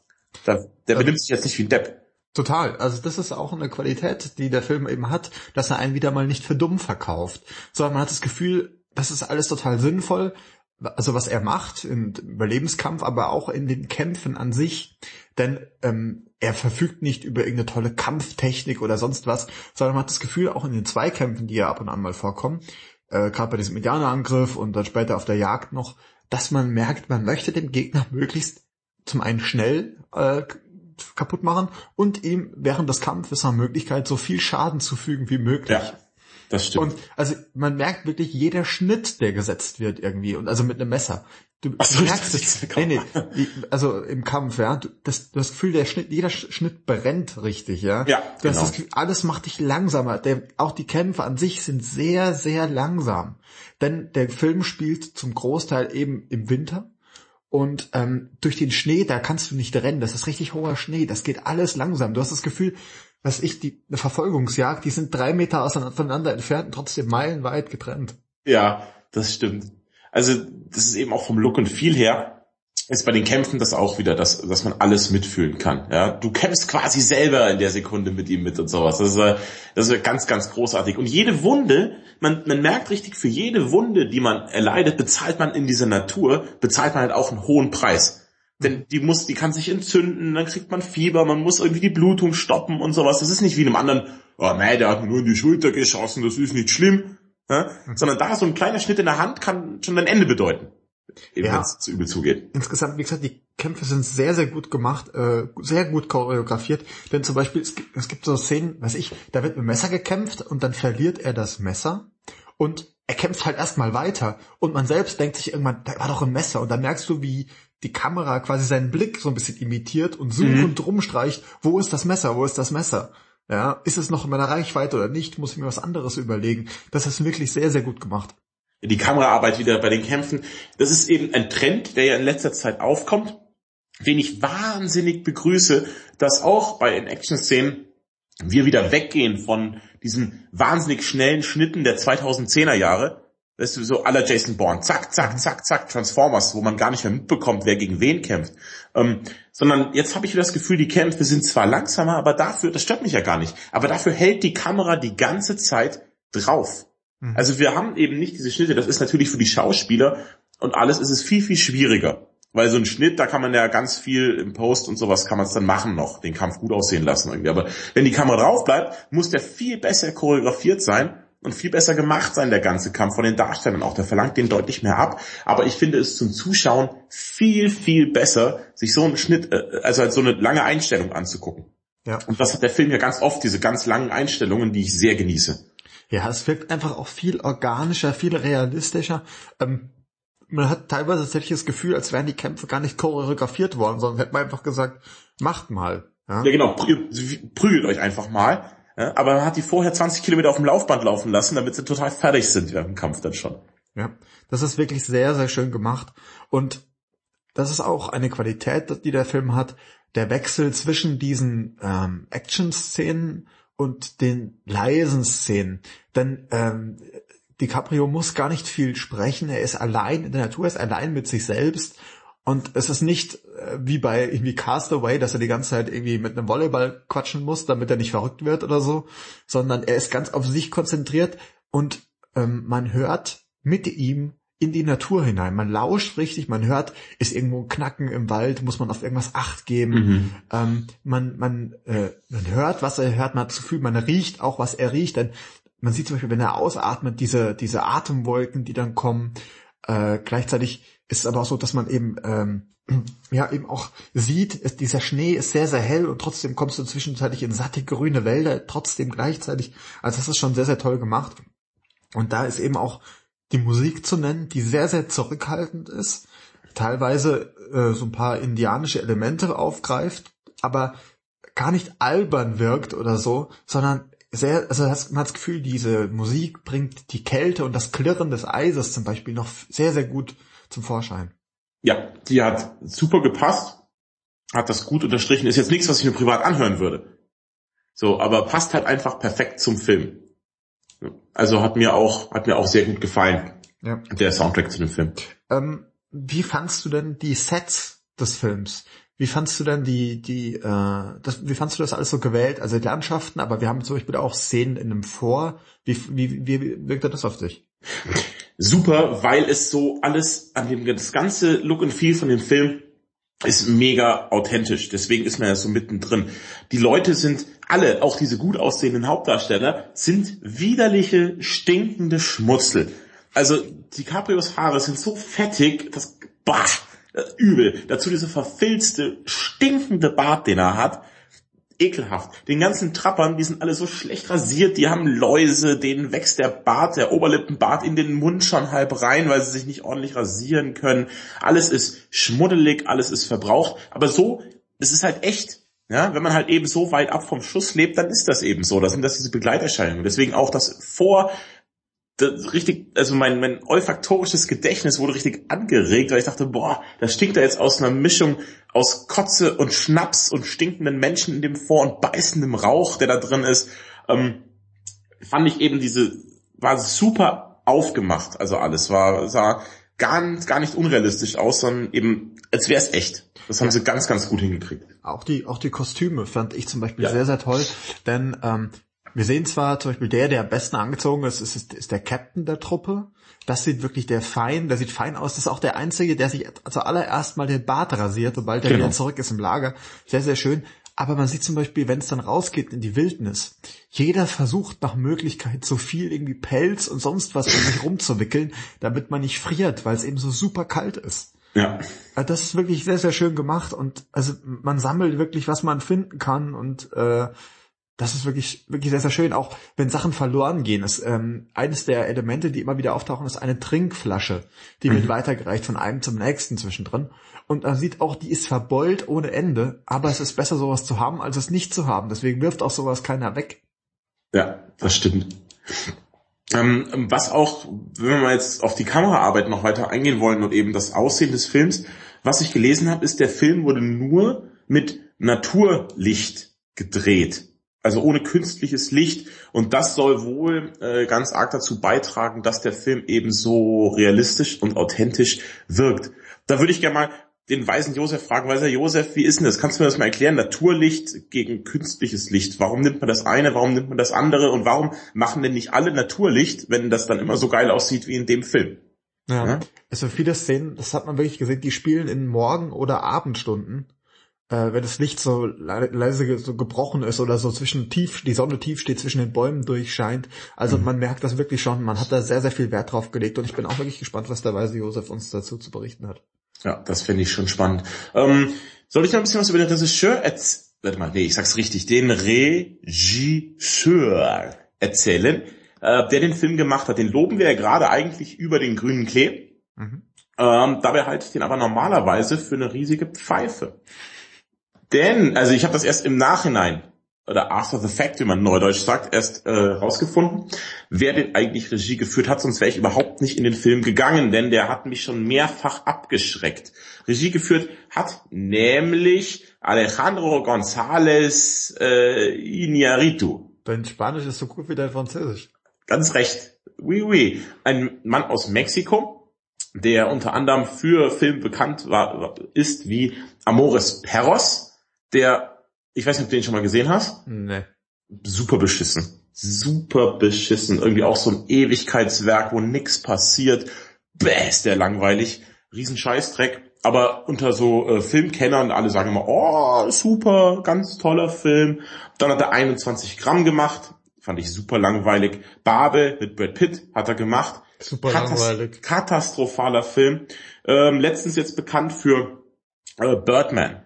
[0.47, 2.03] Der, der benimmt sich jetzt nicht wie ein Depp.
[2.35, 2.77] Total.
[2.77, 6.11] Also das ist auch eine Qualität, die der Film eben hat, dass er einen wieder
[6.11, 10.35] mal nicht für dumm verkauft, sondern man hat das Gefühl, das ist alles total sinnvoll.
[10.83, 14.99] Also was er macht im Überlebenskampf, aber auch in den Kämpfen an sich.
[15.39, 20.11] Denn ähm, er verfügt nicht über irgendeine tolle Kampftechnik oder sonst was, sondern man hat
[20.11, 22.61] das Gefühl, auch in den Zweikämpfen, die ja ab und an mal vorkommen,
[23.09, 25.97] äh, gerade bei diesem Indianerangriff und dann später auf der Jagd noch,
[26.29, 28.67] dass man merkt, man möchte dem Gegner möglichst
[29.05, 30.43] zum einen schnell äh,
[31.15, 35.79] kaputt machen und ihm während des Kampfes nach Möglichkeit so viel Schaden zufügen wie möglich.
[35.79, 35.99] Ja.
[36.49, 36.93] Das stimmt.
[36.93, 40.91] Und also man merkt wirklich jeder Schnitt, der gesetzt wird irgendwie und also mit einem
[40.91, 41.25] Messer.
[41.63, 42.67] Du, du merkst es.
[42.77, 43.01] Nee, nee,
[43.71, 44.77] also im Kampf, ja.
[44.77, 48.05] Du, das, das Gefühl, der Schnitt, jeder Schnitt brennt richtig, ja.
[48.07, 48.19] Ja.
[48.19, 48.55] Du genau.
[48.55, 50.19] hast das Gefühl, alles macht dich langsamer.
[50.19, 53.37] Der, auch die Kämpfe an sich sind sehr, sehr langsam.
[53.81, 56.91] Denn der Film spielt zum Großteil eben im Winter
[57.49, 60.01] und ähm, durch den Schnee, da kannst du nicht rennen.
[60.01, 61.07] Das ist richtig hoher Schnee.
[61.07, 62.13] Das geht alles langsam.
[62.13, 62.75] Du hast das Gefühl,
[63.27, 68.15] dass ich die eine Verfolgungsjagd, die sind drei Meter voneinander entfernt und trotzdem meilenweit getrennt.
[68.45, 69.73] Ja, das stimmt.
[70.13, 70.35] Also
[70.71, 72.37] das ist eben auch vom Look und Feel her
[72.89, 75.89] ist bei den Kämpfen das auch wieder, dass, dass man alles mitfühlen kann.
[75.91, 78.99] Ja, du kämpfst quasi selber in der Sekunde mit ihm mit und sowas.
[78.99, 79.35] Das ist, äh,
[79.75, 80.97] das ist ganz, ganz großartig.
[80.97, 85.53] Und jede Wunde, man, man merkt richtig, für jede Wunde, die man erleidet, bezahlt man
[85.55, 88.26] in dieser Natur, bezahlt man halt auch einen hohen Preis.
[88.59, 91.91] Denn die muss, die kann sich entzünden, dann kriegt man Fieber, man muss irgendwie die
[91.91, 93.19] Blutung stoppen und sowas.
[93.19, 95.37] Das ist nicht wie in einem anderen, oh nein, der hat mir nur in die
[95.37, 97.19] Schulter geschossen, das ist nicht schlimm.
[97.51, 97.71] Ja?
[97.95, 100.69] Sondern da so ein kleiner Schnitt in der Hand kann schon dein Ende bedeuten
[101.35, 101.63] eben ja.
[101.63, 102.51] zu übel zugeht.
[102.55, 106.85] Insgesamt, wie gesagt, die Kämpfe sind sehr, sehr gut gemacht, äh, sehr gut choreografiert.
[107.13, 109.89] Denn zum Beispiel, es gibt, es gibt so Szenen, weiß ich, da wird mit Messer
[109.89, 112.11] gekämpft und dann verliert er das Messer
[112.57, 116.23] und er kämpft halt erstmal weiter und man selbst denkt sich irgendwann, da war doch
[116.23, 117.47] ein Messer und dann merkst du, wie
[117.87, 120.85] die Kamera quasi seinen Blick so ein bisschen imitiert und suchend mhm.
[120.85, 123.13] rumstreicht, wo ist das Messer, wo ist das Messer?
[123.49, 125.39] Ja, ist es noch in meiner Reichweite oder nicht?
[125.39, 126.69] Muss ich mir was anderes überlegen.
[126.91, 128.35] Das ist wirklich sehr, sehr gut gemacht
[128.83, 130.43] die Kameraarbeit wieder bei den Kämpfen.
[130.79, 133.39] Das ist eben ein Trend, der ja in letzter Zeit aufkommt,
[134.01, 137.87] den ich wahnsinnig begrüße, dass auch bei den Action-Szenen
[138.45, 143.26] wir wieder weggehen von diesen wahnsinnig schnellen Schnitten der 2010er Jahre.
[143.59, 147.05] Weißt du, so aller Jason Bourne, zack, zack, zack, zack, Transformers, wo man gar nicht
[147.05, 148.53] mehr mitbekommt, wer gegen wen kämpft.
[148.95, 152.71] Ähm, sondern jetzt habe ich wieder das Gefühl, die Kämpfe sind zwar langsamer, aber dafür,
[152.71, 156.03] das stört mich ja gar nicht, aber dafür hält die Kamera die ganze Zeit
[156.33, 156.87] drauf.
[157.21, 157.35] Mhm.
[157.35, 160.19] Also wir haben eben nicht diese Schnitte, das ist natürlich für die Schauspieler
[160.61, 162.27] und alles ist es viel, viel schwieriger.
[162.53, 165.39] Weil so ein Schnitt, da kann man ja ganz viel im Post und sowas kann
[165.39, 167.51] man es dann machen noch, den Kampf gut aussehen lassen irgendwie.
[167.51, 171.95] Aber wenn die Kamera drauf bleibt, muss der viel besser choreografiert sein und viel besser
[171.95, 173.95] gemacht sein, der ganze Kampf von den Darstellern auch.
[173.95, 175.21] Der verlangt den deutlich mehr ab.
[175.45, 180.03] Aber ich finde es zum Zuschauen viel, viel besser, sich so einen Schnitt, äh, also
[180.03, 181.67] als so eine lange Einstellung anzugucken.
[182.05, 182.19] Ja.
[182.27, 185.15] Und das hat der Film ja ganz oft, diese ganz langen Einstellungen, die ich sehr
[185.15, 185.73] genieße.
[186.11, 189.23] Ja, es wirkt einfach auch viel organischer, viel realistischer.
[189.61, 189.91] Ähm,
[190.49, 194.19] man hat teilweise tatsächlich das Gefühl, als wären die Kämpfe gar nicht choreografiert worden, sondern
[194.19, 195.05] hätte man einfach gesagt,
[195.41, 196.11] macht mal.
[196.29, 198.76] Ja, ja genau, prügelt euch einfach mal.
[198.97, 201.85] Ja, aber man hat die vorher 20 Kilometer auf dem Laufband laufen lassen, damit sie
[201.85, 203.57] total fertig sind während dem Kampf dann schon.
[203.95, 204.11] Ja,
[204.49, 206.13] das ist wirklich sehr, sehr schön gemacht.
[206.51, 206.87] Und
[207.55, 209.77] das ist auch eine Qualität, die der Film hat.
[210.15, 215.81] Der Wechsel zwischen diesen ähm, Action-Szenen und den leisen Szenen.
[216.15, 216.97] Denn ähm,
[217.61, 219.49] DiCaprio muss gar nicht viel sprechen.
[219.49, 221.99] Er ist allein in der Natur, er ist allein mit sich selbst.
[222.49, 226.19] Und es ist nicht äh, wie bei irgendwie Castaway, dass er die ganze Zeit irgendwie
[226.19, 229.09] mit einem Volleyball quatschen muss, damit er nicht verrückt wird oder so,
[229.49, 231.39] sondern er ist ganz auf sich konzentriert
[231.73, 232.03] und
[232.37, 235.57] ähm, man hört mit ihm in die Natur hinein.
[235.57, 239.35] Man lauscht richtig, man hört, ist irgendwo ein Knacken im Wald, muss man auf irgendwas
[239.35, 239.93] Acht geben.
[239.93, 240.31] Mhm.
[240.53, 244.41] Ähm, man, man, äh, man hört, was er hört, man hat das Gefühl, man riecht
[244.41, 245.17] auch, was er riecht.
[245.17, 245.31] Denn
[245.81, 249.35] man sieht zum Beispiel, wenn er ausatmet, diese, diese Atemwolken, die dann kommen.
[249.87, 252.75] Äh, gleichzeitig ist es aber auch so, dass man eben ähm,
[253.31, 256.85] ja eben auch sieht, ist, dieser Schnee ist sehr, sehr hell und trotzdem kommst du
[256.85, 259.75] zwischenzeitlich in satte grüne Wälder, trotzdem gleichzeitig.
[260.03, 261.37] Also das ist schon sehr, sehr toll gemacht.
[262.15, 263.01] Und da ist eben auch
[263.53, 266.27] die Musik zu nennen, die sehr, sehr zurückhaltend ist,
[266.75, 270.33] teilweise äh, so ein paar indianische Elemente aufgreift,
[270.63, 270.95] aber
[271.55, 276.65] gar nicht albern wirkt oder so, sondern sehr, also man hat das Gefühl, diese Musik
[276.65, 280.35] bringt die Kälte und das Klirren des Eises zum Beispiel noch sehr, sehr gut
[280.71, 281.33] zum Vorschein.
[281.83, 283.79] Ja, die hat super gepasst,
[284.53, 287.19] hat das gut unterstrichen, ist jetzt nichts, was ich mir privat anhören würde.
[287.95, 290.19] So, aber passt halt einfach perfekt zum Film.
[291.35, 293.53] Also hat mir auch, hat mir auch sehr gut gefallen.
[293.83, 293.97] Ja.
[294.13, 295.13] Der Soundtrack zu dem Film.
[295.51, 298.85] Ähm, wie fandst du denn die Sets des Films?
[299.19, 300.61] Wie fandst du denn die, die, äh,
[301.23, 302.61] das, wie fandst du das alles so gewählt?
[302.61, 305.61] Also die Landschaften, aber wir haben zum Beispiel auch Szenen in einem Vor.
[305.85, 307.67] Wie, wie, wie wirkt das auf dich?
[308.59, 312.83] Super, weil es so alles an dem, das ganze Look and Feel von dem Film
[313.45, 314.89] ist mega authentisch.
[314.89, 316.31] Deswegen ist man ja so mittendrin.
[316.73, 322.91] Die Leute sind alle, auch diese gut aussehenden Hauptdarsteller, sind widerliche, stinkende Schmutzel.
[323.35, 323.59] Also
[323.97, 326.65] DiCaprios Haare sind so fettig, das, bah,
[327.37, 327.83] übel.
[327.89, 331.03] Dazu diese verfilzte, stinkende Bart, den er hat
[331.79, 332.49] ekelhaft.
[332.49, 336.49] Den ganzen Trappern, die sind alle so schlecht rasiert, die haben Läuse, denen wächst der
[336.49, 340.75] Bart, der Oberlippenbart in den Mund schon halb rein, weil sie sich nicht ordentlich rasieren
[340.75, 341.09] können.
[341.41, 344.43] Alles ist schmuddelig, alles ist verbraucht, aber so,
[344.79, 345.61] es ist halt echt.
[345.89, 348.65] Ja, wenn man halt eben so weit ab vom Schuss lebt, dann ist das eben
[348.65, 348.81] so.
[348.81, 350.03] Das sind das diese Begleiterscheinungen.
[350.03, 351.31] Deswegen auch das vor
[352.17, 357.13] das richtig, also mein, mein olfaktorisches Gedächtnis wurde richtig angeregt, weil ich dachte, boah, das
[357.13, 358.39] stinkt da jetzt aus einer Mischung
[358.73, 363.17] aus Kotze und Schnaps und stinkenden Menschen in dem Vor- und beißendem Rauch, der da
[363.17, 363.69] drin ist.
[364.09, 364.45] Ähm,
[365.21, 366.13] fand ich eben diese,
[366.55, 369.63] war super aufgemacht, also alles war, sah
[369.99, 373.29] gar, gar nicht unrealistisch aus, sondern eben, als wäre es echt.
[373.49, 374.85] Das haben sie ganz, ganz gut hingekriegt.
[375.03, 377.11] Auch die, auch die Kostüme fand ich zum Beispiel ja.
[377.11, 377.65] sehr, sehr toll,
[378.07, 378.71] denn ähm,
[379.17, 382.01] wir sehen zwar zum Beispiel der, der am besten angezogen ist, ist, ist, ist der
[382.01, 383.07] Captain der Truppe.
[383.47, 385.33] Das sieht wirklich der fein, der sieht fein aus.
[385.33, 388.85] Das ist auch der Einzige, der sich zuallererst mal den Bart rasiert, sobald er genau.
[388.85, 389.75] wieder zurück ist im Lager.
[390.05, 390.65] Sehr, sehr schön.
[390.97, 393.57] Aber man sieht zum Beispiel, wenn es dann rausgeht in die Wildnis,
[393.89, 399.11] jeder versucht nach Möglichkeit so viel irgendwie Pelz und sonst was um sich rumzuwickeln, damit
[399.11, 401.33] man nicht friert, weil es eben so super kalt ist.
[401.55, 401.79] Ja.
[402.17, 405.81] Äh, das ist wirklich sehr, sehr schön gemacht und also man sammelt wirklich, was man
[405.81, 407.29] finden kann und äh,
[407.97, 409.33] das ist wirklich, wirklich sehr, sehr schön.
[409.33, 413.39] Auch wenn Sachen verloren gehen, ist ähm, eines der Elemente, die immer wieder auftauchen, ist
[413.39, 414.45] eine Trinkflasche.
[414.83, 415.09] Die wird mhm.
[415.09, 417.09] weitergereicht von einem zum nächsten zwischendrin.
[417.47, 419.83] Und man sieht auch, die ist verbeult ohne Ende.
[419.87, 422.11] Aber es ist besser, sowas zu haben, als es nicht zu haben.
[422.11, 423.63] Deswegen wirft auch sowas keiner weg.
[424.35, 425.35] Ja, das stimmt.
[426.53, 427.67] Ähm, was auch,
[427.99, 431.33] wenn wir mal jetzt auf die Kameraarbeit noch weiter eingehen wollen und eben das Aussehen
[431.33, 431.85] des Films,
[432.23, 437.56] was ich gelesen habe, ist, der Film wurde nur mit Naturlicht gedreht
[437.87, 439.29] also ohne künstliches Licht.
[439.53, 444.61] Und das soll wohl äh, ganz arg dazu beitragen, dass der Film eben so realistisch
[444.61, 446.11] und authentisch wirkt.
[446.47, 447.11] Da würde ich gerne mal
[447.49, 449.59] den weisen Josef fragen, weiser Josef, wie ist denn das?
[449.59, 450.35] Kannst du mir das mal erklären?
[450.35, 452.59] Naturlicht gegen künstliches Licht.
[452.59, 455.73] Warum nimmt man das eine, warum nimmt man das andere und warum machen denn nicht
[455.73, 458.79] alle Naturlicht, wenn das dann immer so geil aussieht wie in dem Film?
[459.29, 459.61] Ja, ja?
[459.91, 463.87] also viele Szenen, das hat man wirklich gesehen, die spielen in Morgen- oder Abendstunden
[464.49, 468.61] äh, wenn das Licht so leise so gebrochen ist oder so zwischen tief, die Sonne
[468.61, 470.29] tief steht, zwischen den Bäumen durchscheint.
[470.57, 470.85] Also mhm.
[470.85, 473.45] man merkt das wirklich schon, man hat da sehr, sehr viel Wert drauf gelegt und
[473.45, 476.23] ich bin auch wirklich gespannt, was der weise Josef uns dazu zu berichten hat.
[476.63, 477.83] Ja, das finde ich schon spannend.
[478.15, 478.53] Ähm,
[478.89, 480.63] soll ich noch ein bisschen was über den Regisseur erzählen?
[480.83, 482.85] Warte mal, nee, ich sag's richtig, den Regisseur
[484.79, 485.43] erzählen,
[485.81, 486.99] äh, der den Film gemacht hat.
[486.99, 489.57] Den loben wir ja gerade eigentlich über den grünen Klee.
[489.75, 490.03] Mhm.
[490.39, 493.81] Ähm, dabei halte ich den aber normalerweise für eine riesige Pfeife.
[494.93, 496.83] Denn, also ich habe das erst im Nachhinein
[497.27, 500.49] oder After the Fact, wie man neudeutsch sagt, erst äh, rausgefunden,
[500.91, 504.31] wer denn eigentlich Regie geführt hat, sonst wäre ich überhaupt nicht in den Film gegangen,
[504.31, 506.73] denn der hat mich schon mehrfach abgeschreckt.
[507.09, 513.51] Regie geführt hat nämlich Alejandro González äh, Iñárritu.
[513.65, 515.49] Dein Spanisch ist so gut wie dein Französisch.
[515.87, 516.53] Ganz recht.
[516.81, 517.43] Oui, oui.
[517.65, 519.33] Ein Mann aus Mexiko,
[519.75, 523.15] der unter anderem für Film bekannt war, ist wie
[523.45, 524.76] Amores Perros,
[525.13, 527.27] der, ich weiß nicht, ob du den schon mal gesehen hast.
[527.27, 527.65] Nee.
[528.25, 529.23] Super beschissen.
[529.33, 530.79] Super beschissen.
[530.79, 533.71] Irgendwie auch so ein Ewigkeitswerk, wo nix passiert.
[534.15, 535.43] Bäh, ist der langweilig.
[535.73, 536.63] Riesenscheißdreck.
[536.83, 541.81] Aber unter so äh, Filmkennern, alle sagen immer, oh, super, ganz toller Film.
[542.19, 543.95] Dann hat er 21 Gramm gemacht.
[544.21, 545.41] Fand ich super langweilig.
[545.65, 547.63] Babel mit Brad Pitt hat er gemacht.
[547.81, 548.83] Super Katas langweilig.
[548.83, 550.27] Katastrophaler Film.
[550.67, 552.43] Ähm, letztens jetzt bekannt für
[552.99, 553.83] äh, Birdman,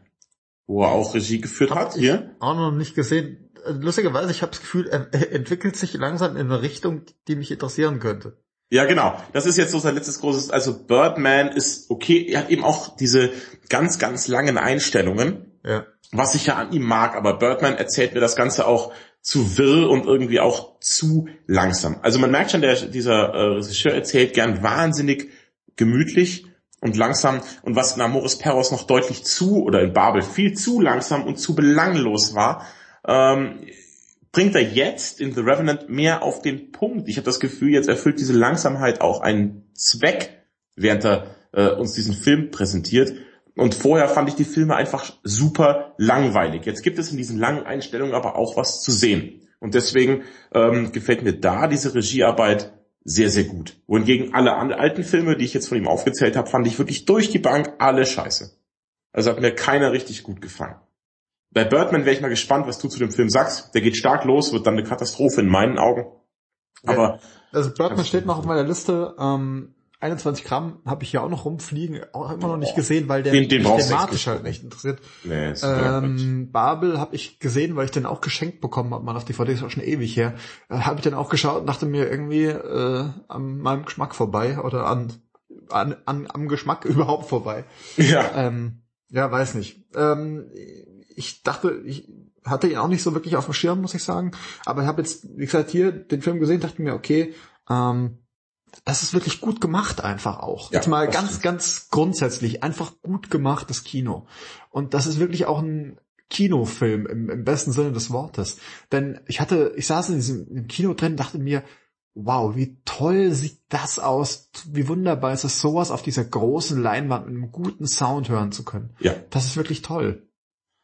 [0.70, 1.94] wo er auch Regie geführt hat.
[1.94, 2.36] Hier.
[2.38, 3.50] Auch noch nicht gesehen.
[3.66, 7.98] Lustigerweise, ich habe das Gefühl, er entwickelt sich langsam in eine Richtung, die mich interessieren
[7.98, 8.38] könnte.
[8.70, 9.20] Ja, genau.
[9.32, 12.96] Das ist jetzt so sein letztes großes, also Birdman ist okay, er hat eben auch
[12.96, 13.30] diese
[13.68, 15.86] ganz, ganz langen Einstellungen, Ja.
[16.12, 19.90] was ich ja an ihm mag, aber Birdman erzählt mir das Ganze auch zu wirr
[19.90, 21.96] und irgendwie auch zu langsam.
[22.02, 25.30] Also man merkt schon, der, dieser äh, Regisseur erzählt gern wahnsinnig
[25.74, 26.46] gemütlich
[26.80, 30.80] und langsam und was in Amoris Perros noch deutlich zu oder in Babel viel zu
[30.80, 32.66] langsam und zu belanglos war,
[33.06, 33.66] ähm,
[34.32, 37.08] bringt er jetzt in The Revenant mehr auf den Punkt.
[37.08, 40.44] Ich habe das Gefühl, jetzt erfüllt diese Langsamkeit auch einen Zweck,
[40.76, 43.12] während er äh, uns diesen Film präsentiert.
[43.56, 46.64] Und vorher fand ich die Filme einfach super langweilig.
[46.64, 49.42] Jetzt gibt es in diesen langen Einstellungen aber auch was zu sehen.
[49.58, 50.22] Und deswegen
[50.54, 52.72] ähm, gefällt mir da diese Regiearbeit
[53.02, 53.76] sehr, sehr gut.
[53.86, 57.04] Wohingegen alle an- alten Filme, die ich jetzt von ihm aufgezählt habe, fand ich wirklich
[57.06, 58.52] durch die Bank alle scheiße.
[59.12, 60.76] Also hat mir keiner richtig gut gefallen.
[61.52, 63.74] Bei Birdman wäre ich mal gespannt, was du zu dem Film sagst.
[63.74, 66.06] Der geht stark los, wird dann eine Katastrophe in meinen Augen.
[66.86, 67.18] Aber
[67.52, 69.14] Also Birdman steht noch auf meiner Liste.
[69.18, 73.22] Ähm, 21 Gramm habe ich hier auch noch rumfliegen, auch immer noch nicht gesehen, weil
[73.22, 75.00] der Den- den mich thematisch halt nicht interessiert.
[75.24, 79.24] nee, ähm, Babel habe ich gesehen, weil ich den auch geschenkt bekommen habe, mal auf
[79.26, 80.34] DVD, ist auch schon ewig her.
[80.70, 84.58] Äh, habe ich dann auch geschaut und dachte mir irgendwie äh, an meinem Geschmack vorbei
[84.58, 85.12] oder an,
[85.68, 87.64] an, an am Geschmack überhaupt vorbei.
[87.96, 88.24] ja.
[88.34, 89.84] Ähm, ja, weiß nicht.
[89.94, 90.46] Ähm,
[91.14, 92.08] ich dachte, ich
[92.44, 94.30] hatte ihn auch nicht so wirklich auf dem Schirm, muss ich sagen.
[94.64, 97.34] Aber ich habe jetzt, wie gesagt, hier den Film gesehen, dachte mir, okay,
[97.68, 98.18] ähm,
[98.84, 100.70] das ist wirklich gut gemacht einfach auch.
[100.70, 101.42] Ja, jetzt mal ganz, stimmt.
[101.42, 104.26] ganz grundsätzlich, einfach gut gemachtes Kino.
[104.70, 105.98] Und das ist wirklich auch ein
[106.28, 108.58] Kinofilm im, im besten Sinne des Wortes.
[108.92, 111.62] Denn ich hatte, ich saß in diesem Kino drin, dachte mir,
[112.14, 117.26] wow, wie toll sieht das aus, wie wunderbar ist es, sowas auf dieser großen Leinwand
[117.26, 118.90] mit einem guten Sound hören zu können.
[119.00, 119.14] ja.
[119.30, 120.26] Das ist wirklich toll.